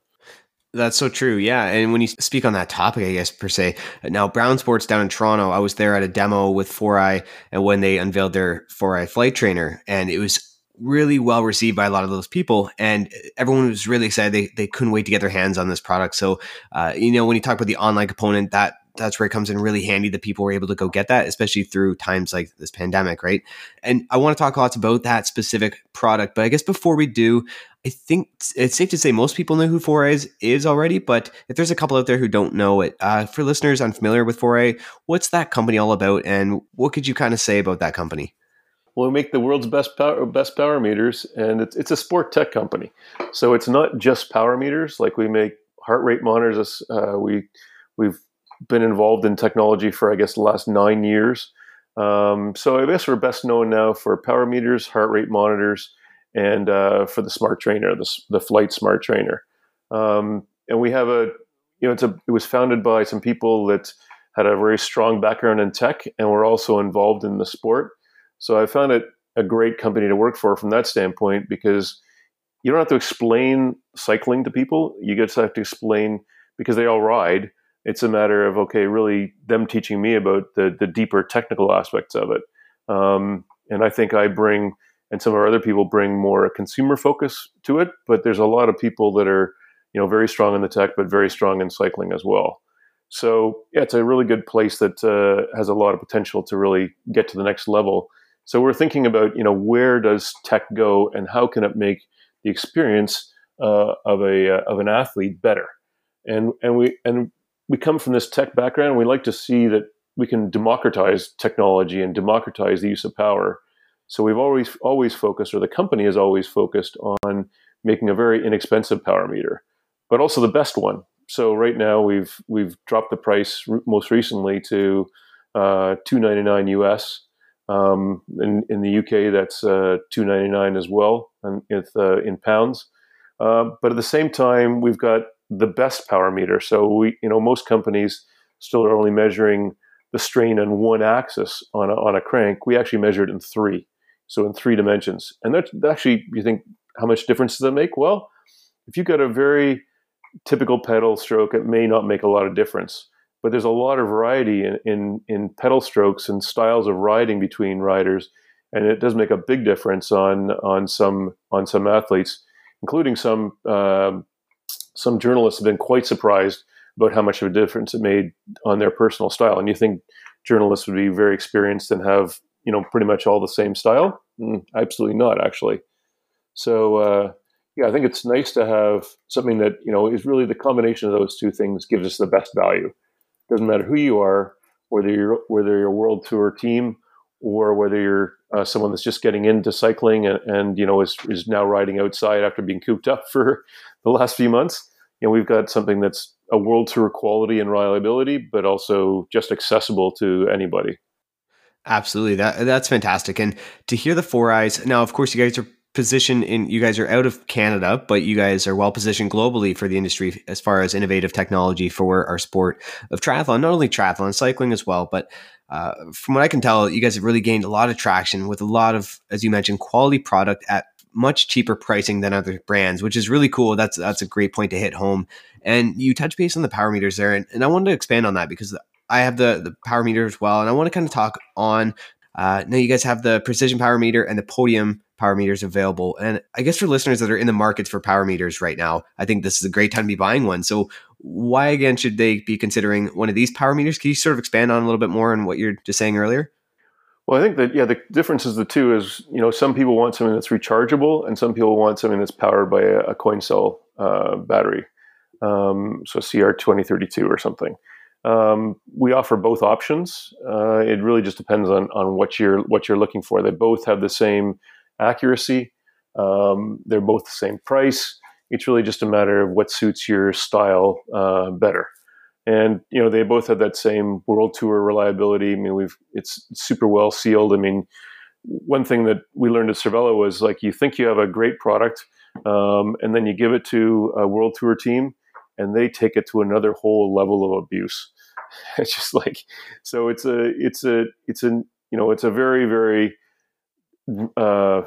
That's 0.73 0.95
so 0.95 1.09
true. 1.09 1.35
Yeah. 1.35 1.65
And 1.65 1.91
when 1.91 1.99
you 1.99 2.07
speak 2.07 2.45
on 2.45 2.53
that 2.53 2.69
topic, 2.69 3.05
I 3.05 3.11
guess, 3.11 3.29
per 3.29 3.49
se, 3.49 3.75
now 4.05 4.29
Brown 4.29 4.57
Sports 4.57 4.85
down 4.85 5.01
in 5.01 5.09
Toronto, 5.09 5.49
I 5.49 5.59
was 5.59 5.75
there 5.75 5.95
at 5.95 6.03
a 6.03 6.07
demo 6.07 6.49
with 6.49 6.71
4iiii 6.71 7.25
and 7.51 7.63
when 7.63 7.81
they 7.81 7.97
unveiled 7.97 8.31
their 8.31 8.65
4iiii 8.79 9.11
Fliiiight 9.11 9.35
trainer, 9.35 9.83
and 9.85 10.09
it 10.09 10.19
was 10.19 10.47
really 10.79 11.19
well 11.19 11.43
received 11.43 11.75
by 11.75 11.85
a 11.85 11.89
lot 11.89 12.03
of 12.03 12.09
those 12.09 12.27
people 12.27 12.71
and 12.79 13.13
everyone 13.37 13.69
was 13.69 13.87
really 13.87 14.07
excited 14.07 14.33
they, 14.33 14.49
they 14.57 14.65
couldn't 14.65 14.91
wait 14.91 15.05
to 15.05 15.11
get 15.11 15.21
their 15.21 15.29
hands 15.29 15.57
on 15.57 15.69
this 15.69 15.79
product 15.79 16.15
so 16.15 16.39
uh, 16.71 16.91
you 16.95 17.11
know 17.11 17.23
when 17.23 17.35
you 17.35 17.41
talk 17.41 17.53
about 17.55 17.67
the 17.67 17.75
online 17.75 18.07
component 18.07 18.49
that 18.49 18.73
that's 18.97 19.19
where 19.19 19.25
it 19.25 19.31
comes 19.31 19.49
in 19.49 19.59
really 19.59 19.85
handy 19.85 20.09
that 20.09 20.21
people 20.21 20.45
were 20.45 20.51
able 20.51 20.67
to 20.67 20.75
go 20.75 20.89
get 20.89 21.07
that, 21.07 21.27
especially 21.27 21.63
through 21.63 21.95
times 21.95 22.33
like 22.33 22.55
this 22.57 22.71
pandemic, 22.71 23.23
right? 23.23 23.41
And 23.83 24.05
I 24.09 24.17
want 24.17 24.37
to 24.37 24.41
talk 24.41 24.57
lots 24.57 24.75
about 24.75 25.03
that 25.03 25.27
specific 25.27 25.83
product, 25.93 26.35
but 26.35 26.43
I 26.43 26.49
guess 26.49 26.63
before 26.63 26.95
we 26.95 27.07
do, 27.07 27.45
I 27.85 27.89
think 27.89 28.29
it's 28.55 28.75
safe 28.75 28.89
to 28.89 28.97
say 28.97 29.11
most 29.11 29.35
people 29.35 29.55
know 29.55 29.67
who 29.67 29.79
4iiii 29.79 30.13
is, 30.13 30.29
is 30.39 30.65
already, 30.65 30.99
but 30.99 31.31
if 31.47 31.55
there's 31.55 31.71
a 31.71 31.75
couple 31.75 31.97
out 31.97 32.05
there 32.05 32.19
who 32.19 32.27
don't 32.27 32.53
know 32.53 32.81
it, 32.81 32.95
uh, 32.99 33.25
for 33.25 33.43
listeners 33.43 33.81
unfamiliar 33.81 34.23
with 34.23 34.39
4iiii, 34.39 34.79
what's 35.07 35.29
that 35.29 35.51
company 35.51 35.77
all 35.77 35.91
about, 35.91 36.25
and 36.25 36.61
what 36.75 36.93
could 36.93 37.07
you 37.07 37.13
kind 37.13 37.33
of 37.33 37.39
say 37.39 37.59
about 37.59 37.79
that 37.79 37.93
company? 37.93 38.35
Well, 38.95 39.07
we 39.07 39.13
make 39.13 39.31
the 39.31 39.39
world's 39.39 39.67
best 39.67 39.97
power, 39.97 40.25
best 40.25 40.57
power 40.57 40.79
meters, 40.79 41.25
and 41.35 41.61
it's 41.61 41.75
it's 41.77 41.91
a 41.91 41.97
sport 41.97 42.31
tech 42.31 42.51
company. 42.51 42.91
So 43.31 43.53
it's 43.53 43.69
not 43.69 43.97
just 43.97 44.31
power 44.31 44.57
meters. 44.57 44.99
Like 44.99 45.15
we 45.15 45.29
make 45.29 45.53
heart 45.81 46.03
rate 46.03 46.21
monitors. 46.21 46.83
Uh, 46.89 47.17
we 47.17 47.47
we've 47.97 48.19
been 48.67 48.81
involved 48.81 49.25
in 49.25 49.35
technology 49.35 49.91
for 49.91 50.11
I 50.11 50.15
guess 50.15 50.33
the 50.33 50.41
last 50.41 50.67
nine 50.67 51.03
years. 51.03 51.51
Um, 51.97 52.55
so 52.55 52.79
I 52.79 52.85
guess 52.85 53.07
we're 53.07 53.15
best 53.15 53.43
known 53.43 53.69
now 53.69 53.93
for 53.93 54.15
power 54.17 54.45
meters, 54.45 54.87
heart 54.87 55.09
rate 55.09 55.29
monitors, 55.29 55.93
and 56.33 56.69
uh, 56.69 57.05
for 57.05 57.21
the 57.21 57.29
smart 57.29 57.59
trainer, 57.59 57.95
the, 57.95 58.09
the 58.29 58.39
Fliiiight 58.39 58.71
smart 58.71 59.03
trainer. 59.03 59.43
Um, 59.91 60.43
and 60.69 60.79
we 60.79 60.91
have 60.91 61.09
a, 61.09 61.31
you 61.79 61.87
know, 61.87 61.91
it's 61.91 62.03
a, 62.03 62.15
it 62.27 62.31
was 62.31 62.45
founded 62.45 62.81
by 62.81 63.03
some 63.03 63.19
people 63.19 63.65
that 63.67 63.91
had 64.35 64.45
a 64.45 64.55
very 64.55 64.79
strong 64.79 65.19
background 65.19 65.59
in 65.59 65.71
tech 65.71 66.03
and 66.17 66.29
were 66.29 66.45
also 66.45 66.79
involved 66.79 67.25
in 67.25 67.37
the 67.37 67.45
sport. 67.45 67.91
So 68.37 68.61
I 68.61 68.65
found 68.65 68.93
it 68.93 69.03
a 69.35 69.43
great 69.43 69.77
company 69.77 70.07
to 70.07 70.15
work 70.15 70.37
for 70.37 70.55
from 70.55 70.69
that 70.69 70.87
standpoint 70.87 71.49
because 71.49 71.99
you 72.63 72.71
don't 72.71 72.79
have 72.79 72.87
to 72.89 72.95
explain 72.95 73.75
cycling 73.95 74.43
to 74.45 74.51
people. 74.51 74.95
You 75.01 75.15
just 75.15 75.35
have 75.35 75.53
to 75.53 75.61
explain 75.61 76.21
because 76.57 76.75
they 76.75 76.85
all 76.85 77.01
ride 77.01 77.51
it's 77.85 78.03
a 78.03 78.09
matter 78.09 78.45
of 78.45 78.57
okay, 78.57 78.85
really 78.85 79.33
them 79.47 79.67
teaching 79.67 80.01
me 80.01 80.15
about 80.15 80.43
the 80.55 80.75
the 80.79 80.87
deeper 80.87 81.23
technical 81.23 81.71
aspects 81.71 82.15
of 82.15 82.29
it. 82.31 82.41
Um, 82.93 83.45
and 83.69 83.83
I 83.83 83.89
think 83.89 84.13
I 84.13 84.27
bring, 84.27 84.73
and 85.11 85.21
some 85.21 85.33
of 85.33 85.37
our 85.37 85.47
other 85.47 85.59
people 85.59 85.85
bring 85.85 86.19
more 86.19 86.45
a 86.45 86.49
consumer 86.49 86.97
focus 86.97 87.49
to 87.63 87.79
it. 87.79 87.89
But 88.07 88.23
there's 88.23 88.39
a 88.39 88.45
lot 88.45 88.69
of 88.69 88.77
people 88.77 89.13
that 89.13 89.27
are, 89.27 89.53
you 89.93 90.01
know, 90.01 90.07
very 90.07 90.27
strong 90.27 90.55
in 90.55 90.61
the 90.61 90.67
tech, 90.67 90.91
but 90.97 91.09
very 91.09 91.29
strong 91.29 91.61
in 91.61 91.69
cycling 91.69 92.11
as 92.13 92.23
well. 92.25 92.61
So 93.09 93.63
yeah, 93.73 93.81
it's 93.81 93.93
a 93.93 94.05
really 94.05 94.25
good 94.25 94.45
place 94.45 94.79
that 94.79 95.03
uh, 95.03 95.55
has 95.57 95.67
a 95.67 95.73
lot 95.73 95.93
of 95.93 95.99
potential 95.99 96.43
to 96.43 96.57
really 96.57 96.91
get 97.11 97.27
to 97.29 97.37
the 97.37 97.43
next 97.43 97.67
level. 97.67 98.07
So 98.45 98.61
we're 98.61 98.73
thinking 98.73 99.05
about, 99.05 99.35
you 99.35 99.43
know, 99.43 99.53
where 99.53 99.99
does 99.99 100.33
tech 100.45 100.63
go, 100.73 101.11
and 101.13 101.27
how 101.29 101.47
can 101.47 101.63
it 101.63 101.75
make 101.75 101.99
the 102.43 102.49
experience 102.49 103.31
uh, 103.61 103.93
of 104.05 104.21
a 104.21 104.55
uh, 104.55 104.61
of 104.67 104.79
an 104.79 104.87
athlete 104.87 105.41
better? 105.41 105.67
And 106.25 106.53
and 106.61 106.77
we 106.77 106.97
and 107.05 107.31
we 107.71 107.77
come 107.77 107.97
from 107.97 108.11
this 108.11 108.29
tech 108.29 108.53
background. 108.53 108.97
We 108.97 109.05
like 109.05 109.23
to 109.23 109.31
see 109.31 109.65
that 109.67 109.83
we 110.17 110.27
can 110.27 110.49
democratize 110.49 111.29
technology 111.39 112.01
and 112.01 112.13
democratize 112.13 112.81
the 112.81 112.89
use 112.89 113.05
of 113.05 113.15
power. 113.15 113.59
So 114.07 114.23
we've 114.23 114.37
always 114.37 114.75
always 114.81 115.15
focused, 115.15 115.53
or 115.53 115.61
the 115.61 115.69
company 115.69 116.03
has 116.03 116.17
always 116.17 116.47
focused 116.47 116.97
on 116.97 117.49
making 117.85 118.09
a 118.09 118.13
very 118.13 118.45
inexpensive 118.45 119.01
power 119.05 119.25
meter, 119.25 119.63
but 120.09 120.19
also 120.19 120.41
the 120.41 120.49
best 120.49 120.77
one. 120.77 121.03
So 121.29 121.53
right 121.53 121.77
now 121.77 122.01
we've 122.01 122.35
we've 122.49 122.75
dropped 122.87 123.09
the 123.09 123.15
price 123.15 123.63
most 123.87 124.11
recently 124.11 124.59
to 124.67 125.07
uh, 125.55 125.95
two 126.05 126.19
ninety 126.19 126.43
nine 126.43 126.67
US. 126.67 127.21
Um, 127.69 128.21
in, 128.41 128.63
in 128.67 128.81
the 128.81 128.97
UK, 128.97 129.31
that's 129.31 129.63
uh, 129.63 129.99
two 130.11 130.25
ninety 130.25 130.49
nine 130.49 130.75
as 130.75 130.89
well, 130.89 131.31
and 131.41 131.61
uh, 131.95 132.21
in 132.21 132.35
pounds. 132.35 132.89
Uh, 133.39 133.69
but 133.81 133.91
at 133.91 133.95
the 133.95 134.03
same 134.03 134.29
time, 134.29 134.81
we've 134.81 134.97
got 134.97 135.21
the 135.51 135.67
best 135.67 136.07
power 136.09 136.31
meter. 136.31 136.59
So 136.59 136.87
we, 136.87 137.17
you 137.21 137.29
know, 137.29 137.41
most 137.41 137.67
companies 137.67 138.25
still 138.59 138.83
are 138.85 138.95
only 138.95 139.11
measuring 139.11 139.73
the 140.13 140.19
strain 140.19 140.59
on 140.59 140.71
one 140.79 141.03
axis 141.03 141.61
on 141.73 141.89
a, 141.89 141.93
on 141.93 142.15
a 142.15 142.21
crank. 142.21 142.65
We 142.65 142.77
actually 142.77 142.99
measure 142.99 143.23
it 143.23 143.29
in 143.29 143.39
three, 143.39 143.85
so 144.27 144.45
in 144.45 144.53
three 144.53 144.75
dimensions. 144.75 145.33
And 145.43 145.53
that's 145.53 145.71
actually, 145.87 146.25
you 146.33 146.41
think, 146.41 146.61
how 146.97 147.05
much 147.05 147.27
difference 147.27 147.57
does 147.57 147.65
that 147.65 147.71
make? 147.73 147.97
Well, 147.97 148.29
if 148.87 148.95
you've 148.95 149.05
got 149.05 149.19
a 149.19 149.27
very 149.27 149.83
typical 150.45 150.79
pedal 150.79 151.17
stroke, 151.17 151.53
it 151.53 151.65
may 151.65 151.85
not 151.85 152.07
make 152.07 152.23
a 152.23 152.29
lot 152.29 152.47
of 152.47 152.55
difference. 152.55 153.09
But 153.43 153.51
there's 153.51 153.63
a 153.65 153.69
lot 153.69 153.99
of 153.99 154.07
variety 154.07 154.63
in, 154.63 154.77
in, 154.85 155.21
in 155.27 155.49
pedal 155.59 155.81
strokes 155.81 156.29
and 156.29 156.43
styles 156.43 156.87
of 156.87 156.95
riding 156.95 157.39
between 157.39 157.79
riders, 157.79 158.29
and 158.71 158.85
it 158.85 158.99
does 158.99 159.15
make 159.15 159.31
a 159.31 159.37
big 159.37 159.65
difference 159.65 160.11
on 160.11 160.51
on 160.63 160.87
some 160.87 161.33
on 161.51 161.65
some 161.65 161.87
athletes, 161.87 162.43
including 162.83 163.15
some 163.15 163.53
um, 163.67 164.25
some 164.95 165.19
journalists 165.19 165.59
have 165.59 165.65
been 165.65 165.77
quite 165.77 166.05
surprised 166.05 166.63
about 166.97 167.13
how 167.13 167.21
much 167.21 167.41
of 167.41 167.49
a 167.49 167.53
difference 167.53 167.93
it 167.93 168.01
made 168.01 168.31
on 168.65 168.79
their 168.79 168.91
personal 168.91 169.29
style. 169.29 169.57
And 169.57 169.67
you 169.67 169.75
think 169.75 170.01
journalists 170.45 170.87
would 170.87 170.95
be 170.95 171.07
very 171.07 171.33
experienced 171.33 171.91
and 171.91 172.05
have 172.05 172.39
you 172.63 172.71
know 172.71 172.83
pretty 172.91 173.05
much 173.05 173.25
all 173.25 173.39
the 173.39 173.47
same 173.47 173.75
style? 173.75 174.21
Mm, 174.39 174.63
absolutely 174.75 175.17
not, 175.17 175.43
actually. 175.43 175.79
So 176.53 176.95
uh, 176.97 177.31
yeah, 177.75 177.87
I 177.87 177.91
think 177.91 178.05
it's 178.05 178.25
nice 178.25 178.51
to 178.53 178.65
have 178.65 179.07
something 179.27 179.59
that 179.59 179.77
you 179.85 179.91
know 179.91 180.11
is 180.11 180.25
really 180.25 180.45
the 180.45 180.55
combination 180.55 181.07
of 181.07 181.17
those 181.17 181.37
two 181.37 181.51
things 181.51 181.85
gives 181.85 182.05
us 182.05 182.17
the 182.17 182.27
best 182.27 182.51
value. 182.55 182.91
Doesn't 183.49 183.67
matter 183.67 183.83
who 183.83 183.95
you 183.95 184.19
are, 184.19 184.53
whether 184.89 185.09
you're 185.09 185.39
whether 185.47 185.77
you're 185.77 185.87
a 185.87 185.91
world 185.91 186.25
tour 186.25 186.51
team 186.51 186.97
or 187.39 187.73
whether 187.73 187.99
you're 187.99 188.33
uh, 188.53 188.63
someone 188.63 188.91
that's 188.91 189.03
just 189.03 189.21
getting 189.21 189.45
into 189.45 189.71
cycling 189.71 190.27
and, 190.27 190.39
and 190.45 190.77
you 190.77 190.85
know 190.85 191.01
is, 191.01 191.15
is 191.29 191.47
now 191.47 191.65
riding 191.65 191.99
outside 191.99 192.43
after 192.43 192.61
being 192.61 192.81
cooped 192.81 193.07
up 193.07 193.23
for 193.31 193.63
the 194.03 194.11
last 194.11 194.35
few 194.35 194.49
months. 194.49 194.89
You 195.19 195.27
know, 195.27 195.31
we've 195.31 195.45
got 195.45 195.69
something 195.69 195.99
that's 195.99 196.35
a 196.51 196.57
world 196.57 196.87
tour 196.87 197.09
quality 197.09 197.59
and 197.59 197.69
reliability, 197.69 198.37
but 198.51 198.65
also 198.65 199.27
just 199.31 199.51
accessible 199.51 200.11
to 200.13 200.47
anybody. 200.53 200.97
Absolutely, 201.85 202.35
that 202.35 202.65
that's 202.65 202.87
fantastic. 202.87 203.39
And 203.39 203.55
to 203.87 203.95
hear 203.95 204.13
the 204.13 204.21
4iiii 204.21 204.85
now, 204.85 205.01
of 205.01 205.13
course, 205.13 205.33
you 205.33 205.43
guys 205.43 205.57
are 205.57 205.67
positioned 205.93 206.43
in. 206.43 206.69
You 206.69 206.79
guys 206.79 206.99
are 206.99 207.07
out 207.07 207.25
of 207.25 207.47
Canada, 207.47 208.03
but 208.07 208.21
you 208.21 208.35
guys 208.35 208.67
are 208.67 208.75
well 208.75 208.91
positioned 208.91 209.31
globally 209.31 209.75
for 209.75 209.87
the 209.87 209.97
industry 209.97 210.43
as 210.47 210.61
far 210.61 210.81
as 210.81 210.93
innovative 210.93 211.33
technology 211.33 211.89
for 211.89 212.25
our 212.27 212.37
sport 212.37 212.81
of 213.09 213.21
triathlon. 213.21 213.61
Not 213.61 213.71
only 213.71 213.89
triathlon, 213.89 214.33
cycling 214.33 214.73
as 214.73 214.85
well, 214.85 215.09
but 215.11 215.31
uh, 215.69 215.93
from 216.13 216.35
what 216.35 216.43
I 216.43 216.49
can 216.49 216.61
tell, 216.61 216.89
you 216.89 217.01
guys 217.01 217.15
have 217.15 217.23
really 217.23 217.41
gained 217.41 217.63
a 217.63 217.69
lot 217.69 217.89
of 217.89 217.97
traction 217.97 218.47
with 218.47 218.61
a 218.61 218.65
lot 218.65 218.93
of, 218.93 219.19
as 219.31 219.43
you 219.43 219.49
mentioned, 219.49 219.79
quality 219.79 220.19
product 220.19 220.65
at 220.67 220.85
much 221.13 221.47
cheaper 221.47 221.75
pricing 221.75 222.21
than 222.21 222.33
other 222.33 222.61
brands, 222.65 223.03
which 223.03 223.15
is 223.15 223.29
really 223.29 223.49
cool. 223.49 223.75
That's 223.75 223.97
that's 223.97 224.21
a 224.21 224.27
great 224.27 224.53
point 224.53 224.71
to 224.71 224.79
hit 224.79 224.93
home. 224.93 225.27
And 225.63 226.01
you 226.01 226.13
touch 226.13 226.37
base 226.37 226.55
on 226.55 226.63
the 226.63 226.69
power 226.69 226.91
meters 226.91 227.17
there, 227.17 227.33
and, 227.33 227.45
and 227.53 227.63
I 227.63 227.67
wanted 227.67 227.85
to 227.85 227.95
expand 227.95 228.25
on 228.25 228.33
that 228.35 228.49
because 228.49 228.77
I 229.09 229.19
have 229.19 229.37
the 229.37 229.61
the 229.63 229.75
power 229.85 230.03
meter 230.03 230.25
as 230.25 230.39
well, 230.39 230.61
and 230.61 230.69
I 230.69 230.73
want 230.73 230.87
to 230.87 230.91
kind 230.91 231.05
of 231.05 231.11
talk 231.11 231.39
on. 231.55 231.93
Uh, 232.33 232.63
now 232.65 232.77
you 232.77 232.87
guys 232.87 233.03
have 233.03 233.23
the 233.23 233.41
precision 233.41 233.77
power 233.77 233.99
meter 233.99 234.23
and 234.23 234.39
the 234.39 234.43
podium 234.43 235.01
power 235.17 235.35
meters 235.35 235.63
available, 235.63 236.17
and 236.17 236.41
I 236.55 236.61
guess 236.61 236.77
for 236.77 236.87
listeners 236.87 237.19
that 237.19 237.29
are 237.29 237.37
in 237.37 237.47
the 237.47 237.53
markets 237.53 237.89
for 237.89 237.99
power 237.99 238.25
meters 238.25 238.61
right 238.61 238.77
now, 238.77 239.03
I 239.17 239.25
think 239.25 239.43
this 239.43 239.57
is 239.57 239.65
a 239.65 239.69
great 239.69 239.91
time 239.91 240.05
to 240.05 240.07
be 240.07 240.15
buying 240.15 240.45
one. 240.45 240.63
So 240.63 240.89
why 241.17 241.67
again 241.67 241.97
should 241.97 242.17
they 242.17 242.39
be 242.39 242.57
considering 242.57 243.07
one 243.07 243.29
of 243.29 243.35
these 243.35 243.51
power 243.51 243.75
meters? 243.75 243.97
Can 243.99 244.09
you 244.09 244.15
sort 244.15 244.33
of 244.33 244.39
expand 244.39 244.71
on 244.71 244.81
a 244.81 244.85
little 244.85 244.97
bit 244.97 245.09
more 245.09 245.33
on 245.33 245.45
what 245.45 245.57
you're 245.57 245.75
just 245.85 245.99
saying 245.99 246.17
earlier? 246.17 246.51
Well, 247.27 247.39
I 247.39 247.43
think 247.43 247.57
that 247.57 247.73
yeah, 247.75 247.85
the 247.85 247.97
difference 248.11 248.45
is 248.45 248.55
the 248.55 248.65
two 248.65 248.95
is 248.95 249.21
you 249.31 249.41
know 249.41 249.51
some 249.51 249.73
people 249.73 249.95
want 249.95 250.15
something 250.15 250.33
that's 250.33 250.49
rechargeable, 250.49 251.27
and 251.27 251.37
some 251.37 251.53
people 251.53 251.77
want 251.77 251.99
something 251.99 252.19
that's 252.19 252.31
powered 252.31 252.69
by 252.69 252.81
a, 252.81 252.99
a 252.99 253.15
coin 253.15 253.41
cell 253.41 253.79
uh, 253.97 254.35
battery, 254.37 254.85
um, 255.41 256.01
so 256.05 256.19
CR 256.19 256.51
twenty 256.51 256.83
thirty 256.83 257.07
two 257.07 257.27
or 257.27 257.37
something. 257.37 257.75
Um, 258.23 258.75
we 258.97 259.13
offer 259.13 259.35
both 259.37 259.63
options. 259.63 260.33
Uh, 260.47 260.79
it 260.79 261.01
really 261.01 261.21
just 261.21 261.37
depends 261.37 261.69
on 261.69 261.89
on 261.93 262.15
what 262.15 262.39
you're 262.39 262.61
what 262.63 262.87
you're 262.87 262.97
looking 262.97 263.21
for. 263.21 263.41
They 263.41 263.51
both 263.51 263.85
have 263.85 264.01
the 264.01 264.09
same 264.09 264.59
accuracy. 264.99 265.73
Um, 266.17 266.79
they're 266.85 267.01
both 267.01 267.25
the 267.25 267.31
same 267.31 267.59
price. 267.65 268.17
It's 268.49 268.67
really 268.67 268.83
just 268.83 269.01
a 269.01 269.05
matter 269.05 269.41
of 269.41 269.51
what 269.51 269.71
suits 269.71 270.09
your 270.09 270.33
style 270.33 270.99
uh, 271.15 271.51
better 271.51 271.87
and 272.45 272.81
you 272.89 273.01
know 273.01 273.09
they 273.09 273.23
both 273.23 273.47
had 273.47 273.59
that 273.59 273.75
same 273.75 274.21
world 274.27 274.55
tour 274.57 274.81
reliability. 274.81 275.53
I 275.53 275.55
mean, 275.55 275.75
we've 275.75 275.95
it's 276.13 276.47
super 276.53 276.87
well 276.87 277.11
sealed. 277.11 277.53
I 277.53 277.57
mean, 277.57 277.87
one 278.43 278.83
thing 278.83 279.05
that 279.05 279.17
we 279.35 279.49
learned 279.49 279.69
at 279.69 279.75
Cervelo 279.75 280.17
was 280.17 280.41
like 280.41 280.63
you 280.63 280.71
think 280.71 280.97
you 280.97 281.07
have 281.07 281.19
a 281.19 281.27
great 281.27 281.59
product, 281.59 282.05
um, 282.45 282.95
and 283.01 283.15
then 283.15 283.25
you 283.25 283.33
give 283.33 283.53
it 283.53 283.65
to 283.65 284.13
a 284.17 284.27
world 284.27 284.55
tour 284.59 284.75
team, 284.75 285.13
and 285.57 285.75
they 285.75 285.87
take 285.87 286.15
it 286.15 286.27
to 286.31 286.41
another 286.41 286.73
whole 286.73 287.13
level 287.13 287.45
of 287.45 287.63
abuse. 287.63 288.11
It's 288.77 288.93
just 288.93 289.13
like 289.13 289.37
so. 289.81 290.09
It's 290.09 290.25
a 290.25 290.51
it's 290.57 290.83
a 290.83 291.05
it's 291.25 291.41
a 291.41 291.49
you 291.89 291.97
know 291.97 292.11
it's 292.11 292.25
a 292.25 292.31
very 292.31 292.65
very 292.65 293.15
uh, 294.35 294.81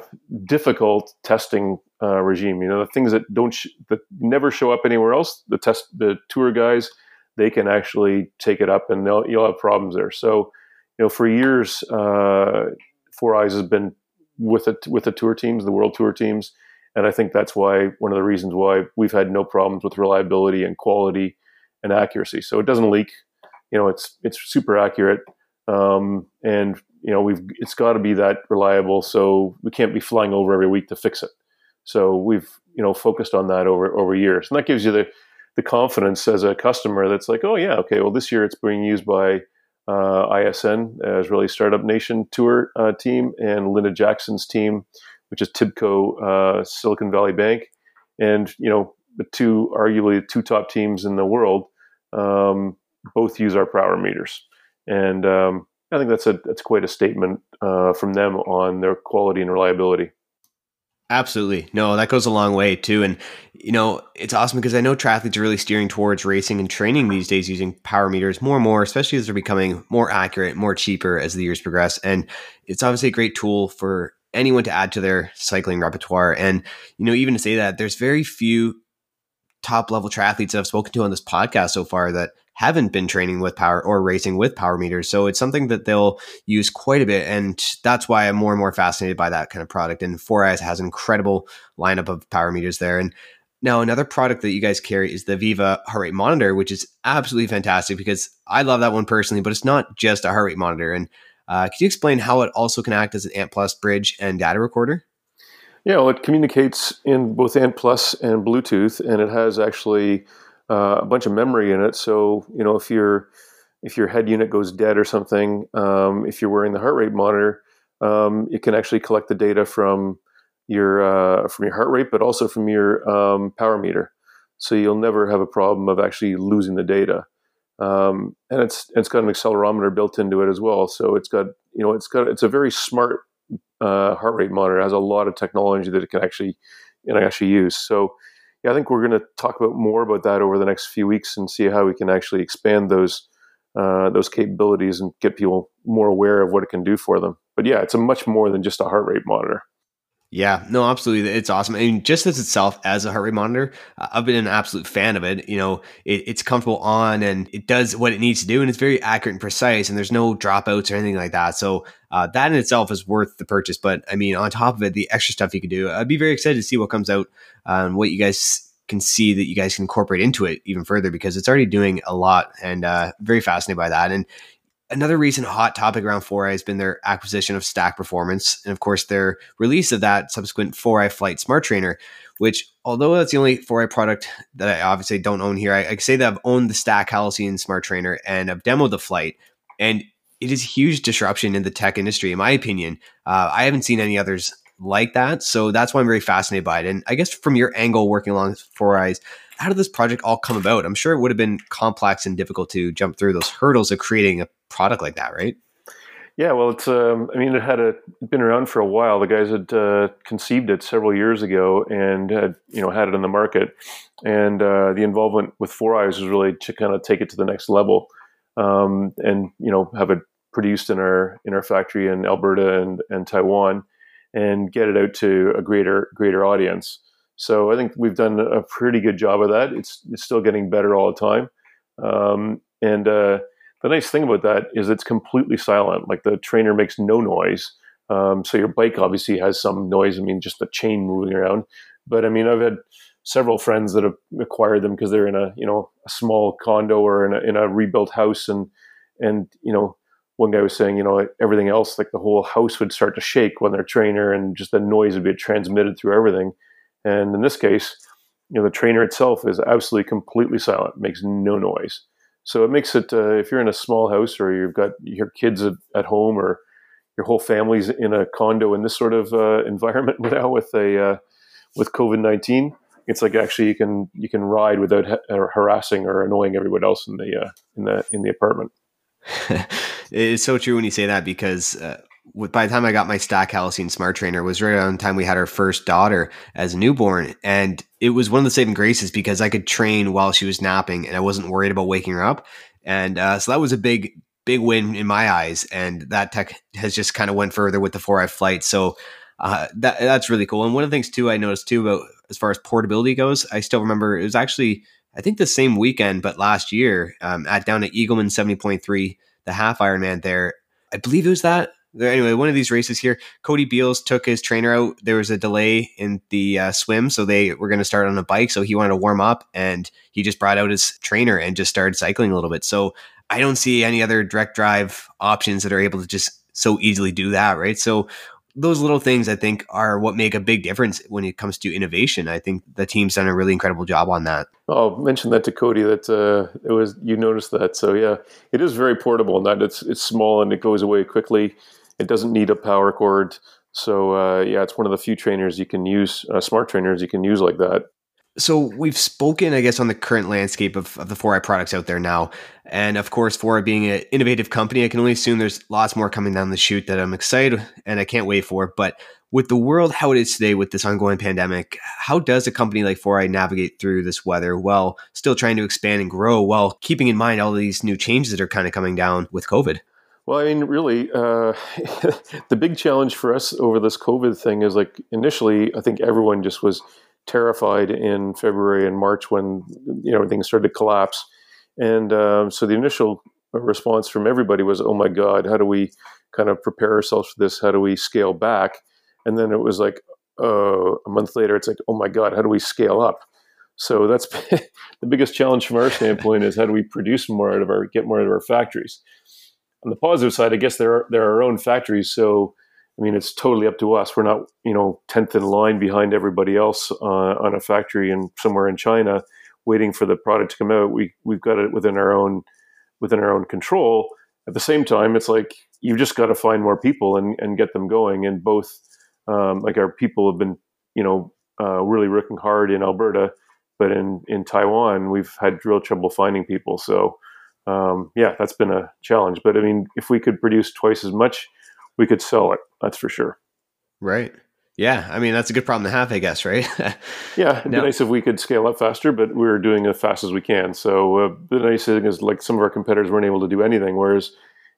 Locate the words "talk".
139.37-139.57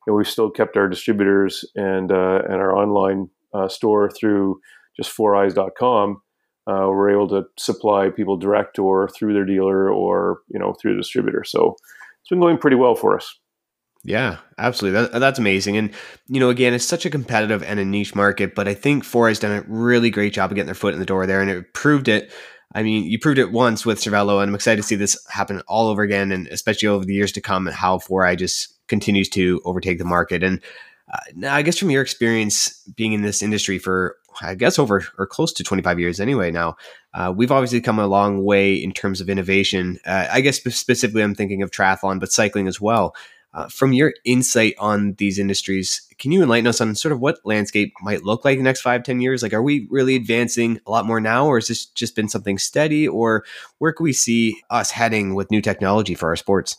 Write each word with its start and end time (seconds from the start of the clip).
you 0.06 0.14
know, 0.14 0.18
we've 0.18 0.28
still 0.28 0.50
kept 0.50 0.78
our 0.78 0.88
distributors 0.88 1.66
and 1.76 2.14
uh, 2.14 2.44
and 2.46 2.56
our 2.56 2.74
online 2.74 3.30
uh, 3.54 3.68
store 3.68 4.10
through 4.10 4.62
just 4.96 5.16
4iiii.com. 5.18 6.22
Uh, 6.66 6.88
we're 6.90 7.12
able 7.12 7.28
to 7.28 7.44
supply 7.58 8.10
people 8.10 8.38
direct 8.38 8.80
or 8.80 9.10
through 9.10 9.34
their 9.34 9.46
dealer 9.46 9.92
or 9.92 10.40
you 10.48 10.60
know 10.60 10.74
through 10.80 10.94
the 10.94 11.02
distributor. 11.02 11.44
So 11.44 11.76
it's 12.22 12.30
been 12.30 12.40
going 12.40 12.58
pretty 12.58 12.78
well 12.78 12.96
for 12.96 13.18
us. 13.18 13.38
Yeah, 14.08 14.38
absolutely. 14.58 15.02
That, 15.02 15.20
that's 15.20 15.38
amazing. 15.38 15.76
And, 15.76 15.92
you 16.30 16.40
know, 16.40 16.50
again, 16.50 16.74
it's 16.74 16.86
such 16.86 17.06
a 17.06 17.10
competitive 17.10 17.62
and 17.62 17.78
a 17.78 17.84
niche 17.84 18.16
market, 18.16 18.56
but 18.56 18.66
I 18.66 18.74
think 18.74 19.04
4iiii 19.04 19.28
has 19.28 19.40
done 19.40 19.52
a 19.52 19.66
really 19.68 20.10
great 20.10 20.32
job 20.32 20.50
of 20.50 20.56
getting 20.56 20.68
their 20.68 20.76
foot 20.76 20.94
in 20.94 21.02
the 21.02 21.06
door 21.06 21.26
there 21.26 21.42
and 21.42 21.52
it 21.52 21.74
proved 21.74 22.08
it. 22.08 22.32
I 22.74 22.84
mean, 22.84 23.04
you 23.04 23.20
proved 23.20 23.38
it 23.38 23.52
once 23.52 23.86
with 23.86 24.00
Cervelo, 24.00 24.42
and 24.42 24.50
I'm 24.50 24.56
excited 24.56 24.82
to 24.82 24.88
see 24.88 24.96
this 24.96 25.18
happen 25.30 25.62
all 25.68 25.88
over 25.88 26.04
again, 26.04 26.32
and 26.32 26.48
especially 26.48 26.88
over 26.88 27.06
the 27.06 27.14
years 27.14 27.32
to 27.34 27.42
come, 27.42 27.66
and 27.66 27.76
how 27.76 27.98
4iiii 27.98 28.38
just 28.38 28.76
continues 28.88 29.30
to 29.30 29.62
overtake 29.66 29.98
the 29.98 30.06
market. 30.06 30.44
And 30.44 30.62
uh, 31.12 31.20
now, 31.34 31.56
I 31.56 31.62
guess 31.62 31.78
from 31.78 31.90
your 31.90 32.02
experience 32.02 32.82
being 32.96 33.14
in 33.14 33.22
this 33.22 33.42
industry 33.42 33.80
for, 33.80 34.18
I 34.42 34.56
guess, 34.56 34.78
over 34.80 35.06
or 35.18 35.26
close 35.26 35.54
to 35.54 35.64
25 35.64 36.00
years 36.00 36.20
anyway 36.20 36.52
now, 36.52 36.76
uh, 37.14 37.34
we've 37.36 37.52
obviously 37.52 37.80
come 37.82 38.00
a 38.00 38.08
long 38.08 38.44
way 38.44 38.76
in 38.76 38.92
terms 38.92 39.22
of 39.22 39.30
innovation. 39.30 39.98
Uh, 40.06 40.28
I 40.30 40.42
guess 40.42 40.62
specifically, 40.62 41.24
I'm 41.24 41.36
thinking 41.36 41.62
of 41.62 41.72
triathlon, 41.72 42.20
but 42.20 42.32
cycling 42.34 42.68
as 42.68 42.82
well. 42.82 43.16
Uh, 43.54 43.68
from 43.70 43.94
your 43.94 44.14
insight 44.26 44.76
on 44.78 45.14
these 45.14 45.40
industries, 45.40 46.08
can 46.20 46.32
you 46.32 46.44
enlighten 46.44 46.68
us 46.68 46.82
on 46.82 46.94
sort 46.94 47.12
of 47.12 47.20
what 47.20 47.40
landscape 47.44 47.94
might 48.02 48.24
look 48.24 48.46
like 48.46 48.58
the 48.58 48.64
next 48.64 48.82
five, 48.82 49.04
ten 49.04 49.22
years? 49.22 49.42
Like, 49.42 49.54
are 49.54 49.64
we 49.64 49.88
really 49.90 50.16
advancing 50.16 50.80
a 50.86 50.92
lot 50.92 51.06
more 51.06 51.20
now, 51.20 51.48
or 51.48 51.58
has 51.58 51.68
this 51.68 51.86
just 51.86 52.16
been 52.16 52.30
something 52.30 52.58
steady, 52.58 53.08
or 53.08 53.46
where 53.80 53.94
can 53.94 54.04
we 54.04 54.14
see 54.14 54.62
us 54.70 54.92
heading 54.92 55.34
with 55.34 55.50
new 55.50 55.62
technology 55.62 56.14
for 56.14 56.30
our 56.30 56.36
sports? 56.36 56.78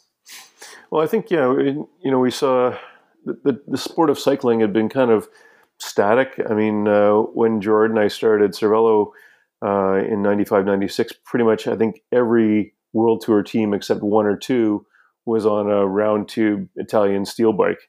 Well, 0.91 1.03
I 1.03 1.07
think 1.07 1.31
yeah, 1.31 1.53
you 1.53 1.89
know, 2.05 2.19
we 2.19 2.31
saw 2.31 2.77
the, 3.25 3.39
the, 3.45 3.63
the 3.67 3.79
sport 3.79 4.11
of 4.11 4.19
cycling 4.19 4.61
had 4.61 4.73
been 4.73 4.89
kind 4.89 5.11
of 5.11 5.29
static. 5.79 6.41
I 6.49 6.55
mean, 6.55 6.89
uh, 6.89 7.15
when 7.15 7.61
Jordan 7.61 7.97
and 7.97 8.05
I 8.05 8.09
started 8.09 8.53
Cervelo 8.53 9.11
uh, 9.65 10.05
in 10.05 10.23
95, 10.23 10.65
96, 10.65 11.13
pretty 11.25 11.45
much 11.45 11.67
I 11.67 11.77
think 11.77 12.03
every 12.13 12.75
World 12.93 13.23
Tour 13.23 13.43
team 13.43 13.75
except 13.75 14.03
one 14.03 14.27
or 14.27 14.37
two 14.37 14.87
was 15.29 15.45
on 15.45 15.71
a 15.71 15.87
round 15.87 16.27
tube 16.29 16.69
Italian 16.77 17.27
steel 17.27 17.53
bike. 17.53 17.81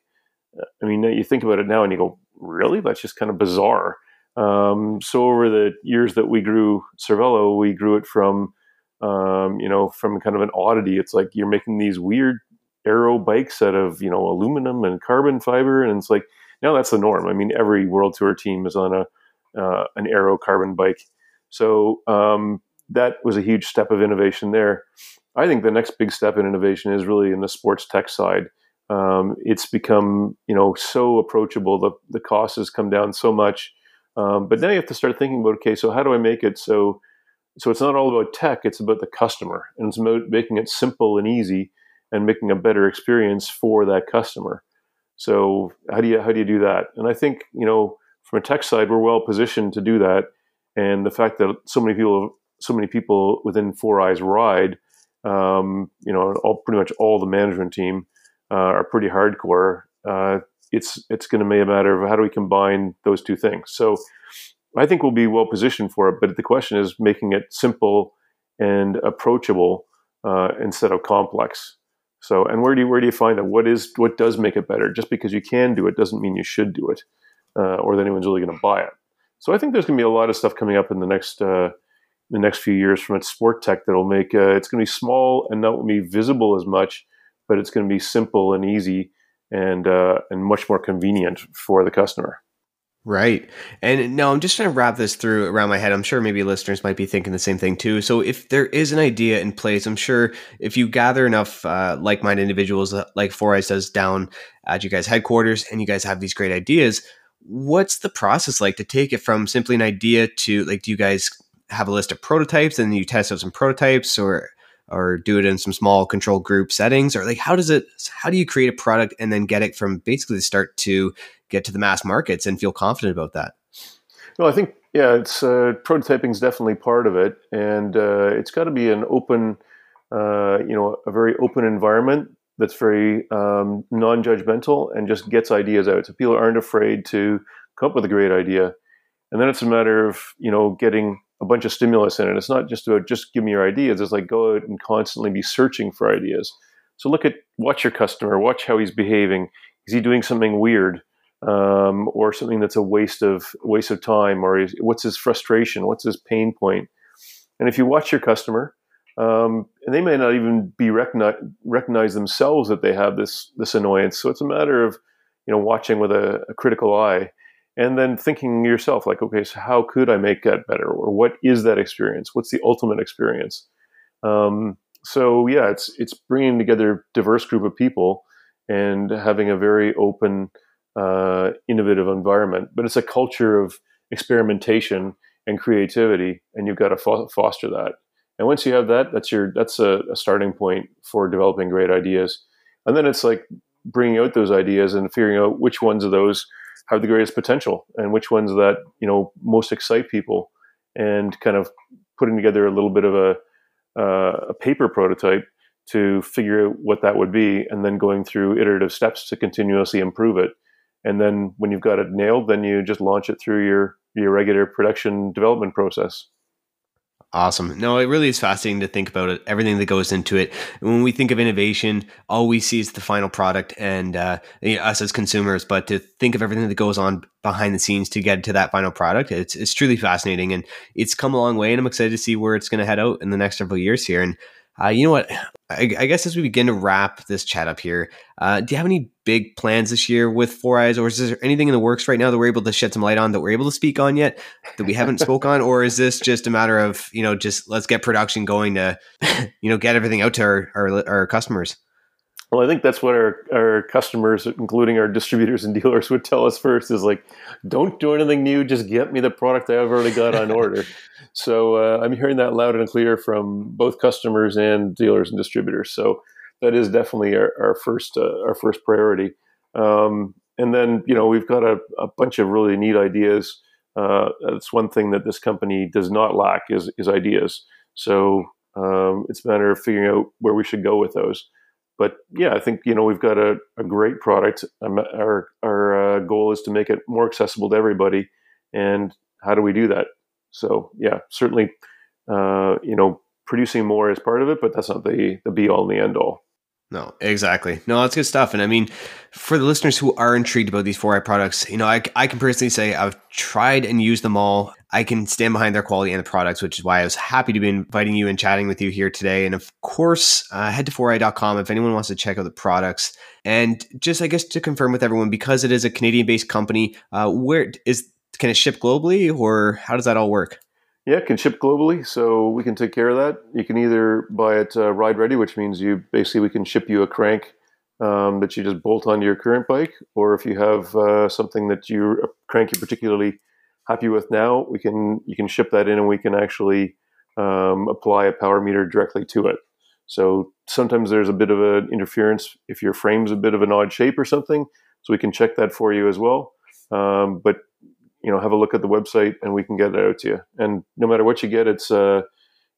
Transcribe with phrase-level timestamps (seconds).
[0.83, 2.81] I mean, you think about it now and you go, really?
[2.81, 3.95] That's just kind of bizarre.
[4.35, 8.53] Um, so over the years that we grew Cervelo, we grew it from,
[9.01, 10.97] um, you know, from kind of an oddity.
[10.97, 12.37] It's like you're making these weird
[12.85, 16.23] aero bikes out of you know aluminum and carbon fiber, and it's like
[16.61, 17.27] now that's the norm.
[17.27, 21.01] I mean, every World Tour team is on a uh, an aero carbon bike,
[21.49, 24.83] so um, that was a huge step of innovation there.
[25.39, 28.45] I think the next big step in innovation is really in the sports tech side.
[28.89, 31.79] Um, it's become you know so approachable.
[31.79, 33.73] The the cost has come down so much,
[34.17, 36.43] um, but then you have to start thinking about okay, so how do I make
[36.43, 37.01] it so
[37.57, 40.69] so it's not all about tech; it's about the customer, and it's about making it
[40.69, 41.71] simple and easy,
[42.11, 44.63] and making a better experience for that customer.
[45.15, 46.87] So how do you how do you do that?
[46.95, 47.97] And I think you know
[48.29, 50.25] from a tech side, we're well positioned to do that.
[50.75, 54.77] And the fact that so many people, so many people within 4iiii ride,
[55.23, 58.05] um, you know, all pretty much all the management team
[58.51, 59.83] uh, are pretty hardcore.
[60.07, 60.39] Uh,
[60.71, 63.71] it's it's going to be a matter of how do we combine those two things.
[63.71, 63.97] So
[64.77, 66.15] I think we'll be well positioned for it.
[66.21, 68.13] But the question is making it simple
[68.59, 69.85] and approachable
[70.23, 71.77] uh, instead of complex.
[72.21, 73.45] So, and where do you where do you find that?
[73.45, 74.91] What is what does make it better?
[74.91, 77.03] Just because you can do it doesn't mean you should do it,
[77.57, 78.89] uh, or that anyone's really going to buy it.
[79.39, 81.07] So, I think there's going to be a lot of stuff coming up in the
[81.07, 81.69] next uh,
[82.29, 84.91] the next few years from its sport tech that'll make uh, it's going to be
[84.91, 87.05] small and not be visible as much,
[87.47, 89.11] but it's going to be simple and easy
[89.51, 92.39] and uh, and much more convenient for the customer.
[93.05, 93.49] Right.
[93.81, 95.93] And now I'm just trying to wrap this through around my head.
[95.93, 98.01] I'm sure maybe listeners might be thinking the same thing too.
[98.01, 101.97] So if there is an idea in place, I'm sure if you gather enough uh,
[101.99, 104.29] like-minded individuals uh, like 4iiii does down
[104.67, 107.01] at you guys headquarters and you guys have these great ideas,
[107.39, 110.97] what's the process like to take it from simply an idea to like, do you
[110.97, 111.29] guys
[111.69, 114.49] have a list of prototypes and you test out some prototypes or
[114.91, 118.29] or do it in some small control group settings or like how does it how
[118.29, 121.13] do you create a product and then get it from basically the start to
[121.49, 123.53] get to the mass markets and feel confident about that?
[124.37, 128.51] Well, I think yeah, it's uh, prototyping is definitely part of it, and uh, it's
[128.51, 129.57] got to be an open,
[130.11, 135.87] uh, you know, a very open environment that's very um, non-judgmental and just gets ideas
[135.87, 136.05] out.
[136.05, 137.39] So people aren't afraid to
[137.77, 138.73] come up with a great idea,
[139.31, 142.37] and then it's a matter of you know getting a bunch of stimulus in it.
[142.37, 144.01] It's not just about just give me your ideas.
[144.01, 146.51] It's like go out and constantly be searching for ideas.
[146.97, 149.49] So look at watch your customer, watch how he's behaving.
[149.87, 151.01] Is he doing something weird?
[151.47, 155.87] um, or something that's a waste of waste of time, or is, what's his frustration,
[155.87, 156.89] what's his pain point.
[157.59, 158.75] And if you watch your customer,
[159.17, 163.75] um, and they may not even be recognize, recognize themselves that they have this this
[163.75, 164.17] annoyance.
[164.17, 164.97] So it's a matter of
[165.47, 167.31] you know watching with a, a critical eye,
[167.79, 171.37] and then thinking yourself like, okay, so how could I make that better, or what
[171.41, 172.31] is that experience?
[172.33, 173.65] What's the ultimate experience?
[174.21, 178.23] Um, so yeah, it's it's bringing together a diverse group of people
[178.67, 180.51] and having a very open
[180.99, 183.75] uh, innovative environment, but it's a culture of
[184.11, 185.15] experimentation
[185.47, 187.93] and creativity, and you've got to fo- foster that.
[188.37, 191.89] And once you have that, that's your that's a, a, starting point for developing great
[191.89, 192.43] ideas.
[192.85, 193.43] And then it's like
[193.85, 196.45] bringing out those ideas and figuring out which ones of those
[196.89, 200.51] have the greatest potential and which ones that you know most excite people,
[200.95, 201.69] and kind of
[202.17, 203.35] putting together a little bit of a
[203.99, 205.45] uh, a paper prototype
[205.91, 209.99] to figure out what that would be, and then going through iterative steps to continuously
[209.99, 210.51] improve it
[211.03, 214.31] and then when you've got it nailed, then you just launch it through your your
[214.31, 216.25] regular production development process.
[217.31, 217.77] Awesome.
[217.77, 220.51] No, it really is fascinating to think about it, everything that goes into it.
[220.79, 224.99] when we think of innovation, all we see is the final product and uh, us
[224.99, 225.63] as consumers.
[225.63, 228.71] But to think of everything that goes on behind the scenes to get to that
[228.71, 230.53] final product, it's, it's truly fascinating.
[230.53, 230.65] And
[230.95, 231.71] it's come a long way.
[231.71, 233.77] And I'm excited to see where it's going to head out in the next several
[233.77, 234.23] years here.
[234.23, 234.35] And
[234.81, 235.31] uh, you know what?
[235.69, 238.77] I, I, guess as we begin to wrap this chat up here, uh, do you
[238.77, 242.07] have any big plans this year with 4iiii, or is there anything in the works
[242.07, 243.99] right now that we're able to shed some light on that we're able to speak
[243.99, 244.39] on yet
[244.77, 247.69] that we haven't spoke on, or is this just a matter of you know just
[247.69, 248.97] let's get production going to
[249.61, 251.77] you know get everything out to our, our, our customers?
[252.51, 256.47] Well, I think that's what our, our customers, including our distributors and dealers, would tell
[256.47, 257.23] us first is like,
[257.67, 260.83] don't do anything new, just get me the product I've already got on order.
[261.39, 265.91] so uh, I'm hearing that loud and clear from both customers and dealers and distributors.
[265.91, 266.21] So
[266.61, 269.31] that is definitely our, our first uh, our first priority.
[269.75, 273.59] Um, and then you know we've got a, a bunch of really neat ideas.
[273.95, 277.65] Uh, that's one thing that this company does not lack is is ideas.
[277.95, 278.43] So
[278.75, 281.49] um, it's a matter of figuring out where we should go with those
[281.99, 284.63] but yeah, I think you know we've got a, a great product.
[284.81, 288.29] Um, our our uh, goal is to make it more accessible to everybody,
[288.73, 290.07] and how do we do that?
[290.51, 291.71] So yeah, certainly,
[292.31, 295.69] uh, you know, producing more is part of it, but that's not the the be
[295.69, 296.43] all and the end all.
[296.91, 297.81] No, exactly.
[297.85, 298.53] No, that's good stuff.
[298.53, 298.87] And I mean,
[299.31, 302.39] for the listeners who are intrigued about these 4iiii products, you know, I, I can
[302.39, 304.73] personally say I've tried and used them all.
[304.91, 307.53] I can stand behind their quality and the products, which is why I was happy
[307.53, 309.45] to be inviting you and chatting with you here today.
[309.45, 313.15] And of course, uh, head to 4iiii.com if anyone wants to check out the products.
[313.45, 316.95] And just, I guess, to confirm with everyone, because it is a Canadian based company,
[317.11, 318.09] uh, where is
[318.39, 320.59] can it ship globally or how does that all work?
[321.05, 323.41] Yeah, it can ship globally, so we can take care of that.
[323.53, 326.89] You can either buy it uh, ride ready, which means you basically we can ship
[326.89, 327.53] you a crank
[327.99, 331.67] um, that you just bolt onto your current bike, or if you have uh, something
[331.69, 333.39] that you crank you're particularly
[333.87, 336.95] happy with now, we can you can ship that in, and we can actually
[337.37, 339.55] um, apply a power meter directly to it.
[340.05, 343.71] So sometimes there's a bit of an interference if your frame's a bit of an
[343.71, 344.65] odd shape or something,
[345.01, 346.51] so we can check that for you as well.
[346.91, 347.57] Um, but
[348.23, 350.27] you know, have a look at the website and we can get it out to
[350.27, 350.39] you.
[350.57, 352.23] And no matter what you get, it's a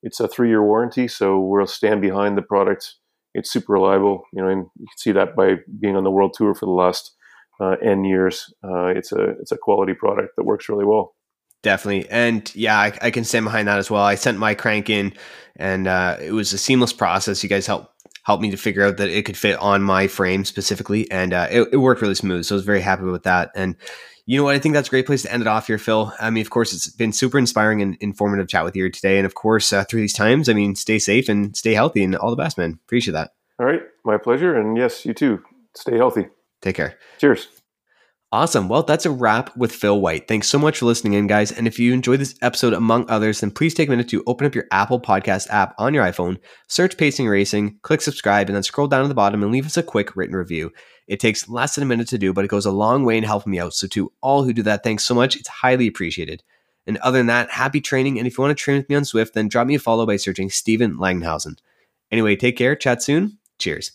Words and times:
it's 0.03 0.19
a 0.19 0.27
three 0.27 0.49
year 0.49 0.63
warranty, 0.63 1.07
so 1.07 1.39
we'll 1.39 1.67
stand 1.67 2.01
behind 2.01 2.37
the 2.37 2.41
product. 2.41 2.95
It's 3.33 3.51
super 3.51 3.73
reliable, 3.73 4.23
you 4.33 4.41
know, 4.41 4.49
and 4.49 4.65
you 4.77 4.87
can 4.87 4.97
see 4.97 5.11
that 5.13 5.35
by 5.35 5.55
being 5.79 5.95
on 5.95 6.03
the 6.03 6.11
world 6.11 6.33
tour 6.35 6.53
for 6.53 6.65
the 6.65 6.71
last 6.71 7.15
uh, 7.59 7.75
n 7.81 8.03
years. 8.03 8.53
Uh, 8.63 8.87
it's 8.87 9.11
a 9.11 9.35
it's 9.39 9.51
a 9.51 9.57
quality 9.57 9.93
product 9.93 10.35
that 10.37 10.43
works 10.43 10.69
really 10.69 10.85
well. 10.85 11.15
Definitely, 11.63 12.09
and 12.09 12.53
yeah, 12.55 12.77
I, 12.77 12.97
I, 13.03 13.11
can 13.11 13.23
stand 13.23 13.45
behind 13.45 13.67
that 13.67 13.77
as 13.77 13.91
well. 13.91 14.01
I 14.01 14.15
sent 14.15 14.39
my 14.39 14.55
crank 14.55 14.89
in, 14.89 15.13
and 15.57 15.87
uh, 15.87 16.17
it 16.19 16.31
was 16.31 16.53
a 16.53 16.57
seamless 16.57 16.91
process. 16.91 17.43
You 17.43 17.49
guys 17.49 17.67
helped 17.67 17.93
helped 18.23 18.41
me 18.41 18.49
to 18.49 18.57
figure 18.57 18.83
out 18.83 18.97
that 18.97 19.09
it 19.09 19.25
could 19.25 19.37
fit 19.37 19.57
on 19.59 19.83
my 19.83 20.07
frame 20.07 20.43
specifically, 20.43 21.09
and 21.11 21.33
uh, 21.33 21.47
it, 21.51 21.69
it 21.71 21.77
worked 21.77 22.01
really 22.01 22.15
smooth. 22.15 22.45
So 22.45 22.55
I 22.55 22.57
was 22.57 22.65
very 22.65 22.81
happy 22.81 23.03
with 23.03 23.23
that. 23.23 23.51
And 23.55 23.75
you 24.26 24.38
know 24.38 24.43
what? 24.43 24.55
I 24.55 24.59
think 24.59 24.74
that's 24.74 24.88
a 24.88 24.91
great 24.91 25.05
place 25.05 25.24
to 25.24 25.32
end 25.32 25.41
it 25.41 25.47
off 25.47 25.67
here, 25.67 25.78
Phil. 25.78 26.13
I 26.19 26.30
mean, 26.30 26.41
of 26.41 26.49
course, 26.49 26.74
it's 26.74 26.88
been 26.89 27.13
super 27.13 27.38
inspiring 27.38 27.82
and 27.82 27.97
informative 27.99 28.47
chat 28.47 28.63
with 28.63 28.76
you 28.76 28.89
today. 28.89 29.17
And 29.17 29.26
of 29.26 29.36
course, 29.36 29.74
uh, 29.74 29.84
through 29.84 30.01
these 30.01 30.13
times, 30.13 30.49
I 30.49 30.53
mean, 30.53 30.76
stay 30.76 30.99
safe 30.99 31.30
and 31.30 31.55
stay 31.55 31.74
healthy 31.74 32.03
and 32.03 32.15
all 32.15 32.30
the 32.30 32.36
best, 32.36 32.57
man. 32.57 32.80
Appreciate 32.86 33.13
that. 33.13 33.32
All 33.59 33.65
right. 33.65 33.82
My 34.05 34.17
pleasure. 34.17 34.55
And 34.55 34.78
yes, 34.78 35.05
you 35.05 35.13
too. 35.13 35.43
Stay 35.76 35.97
healthy. 35.97 36.28
Take 36.61 36.76
care. 36.76 36.97
Cheers. 37.19 37.47
Awesome. 38.34 38.69
Well, 38.69 38.84
that's 38.84 39.05
a 39.05 39.11
wrap 39.11 39.55
with 39.57 39.74
Phil 39.74 39.99
White. 39.99 40.30
Thanks 40.30 40.47
so 40.47 40.57
much 40.57 40.78
for 40.78 40.86
listening 40.86 41.13
in, 41.13 41.28
guys. 41.28 41.51
And 41.51 41.67
if 41.67 41.78
you 41.78 41.91
enjoyed 41.91 42.22
this 42.22 42.34
episode 42.41 42.72
among 42.72 43.09
others, 43.09 43.41
then 43.41 43.51
please 43.51 43.74
take 43.74 43.89
a 43.89 43.91
minute 43.91 44.07
to 44.07 44.24
open 44.26 44.47
up 44.47 44.55
your 44.55 44.67
Apple 44.72 45.01
Podcast 45.01 45.49
app 45.49 45.76
on 45.78 45.93
your 45.93 46.05
iPhone, 46.05 46.38
search 46.69 46.97
Pacing 46.97 47.28
Racing, 47.28 47.80
click 47.82 47.99
subscribe, 47.99 48.47
and 48.47 48.55
then 48.55 48.63
scroll 48.63 48.88
down 48.88 49.01
to 49.01 49.09
the 49.09 49.13
bottom 49.13 49.43
and 49.43 49.51
leave 49.51 49.65
us 49.65 49.76
a 49.76 49.84
quick 49.84 50.15
written 50.15 50.38
review. 50.38 50.72
It 51.07 51.19
takes 51.19 51.49
less 51.49 51.75
than 51.75 51.83
a 51.83 51.87
minute 51.87 52.07
to 52.09 52.17
do, 52.17 52.33
but 52.33 52.45
it 52.45 52.49
goes 52.49 52.65
a 52.65 52.71
long 52.71 53.03
way 53.03 53.17
in 53.17 53.23
helping 53.23 53.51
me 53.51 53.59
out. 53.59 53.73
So, 53.73 53.87
to 53.87 54.11
all 54.21 54.43
who 54.43 54.53
do 54.53 54.63
that, 54.63 54.83
thanks 54.83 55.03
so 55.03 55.13
much. 55.13 55.35
It's 55.35 55.47
highly 55.47 55.87
appreciated. 55.87 56.43
And 56.87 56.97
other 56.97 57.19
than 57.19 57.27
that, 57.27 57.51
happy 57.51 57.81
training. 57.81 58.17
And 58.17 58.27
if 58.27 58.37
you 58.37 58.41
want 58.41 58.57
to 58.57 58.61
train 58.61 58.77
with 58.77 58.89
me 58.89 58.95
on 58.95 59.03
Zwift, 59.03 59.33
then 59.33 59.47
drop 59.47 59.67
me 59.67 59.75
a 59.75 59.79
follow 59.79 60.05
by 60.05 60.15
searching 60.15 60.49
Steven 60.49 60.97
Langenhausen. 60.97 61.57
Anyway, 62.11 62.35
take 62.35 62.57
care. 62.57 62.75
Chat 62.75 63.03
soon. 63.03 63.37
Cheers. 63.59 63.91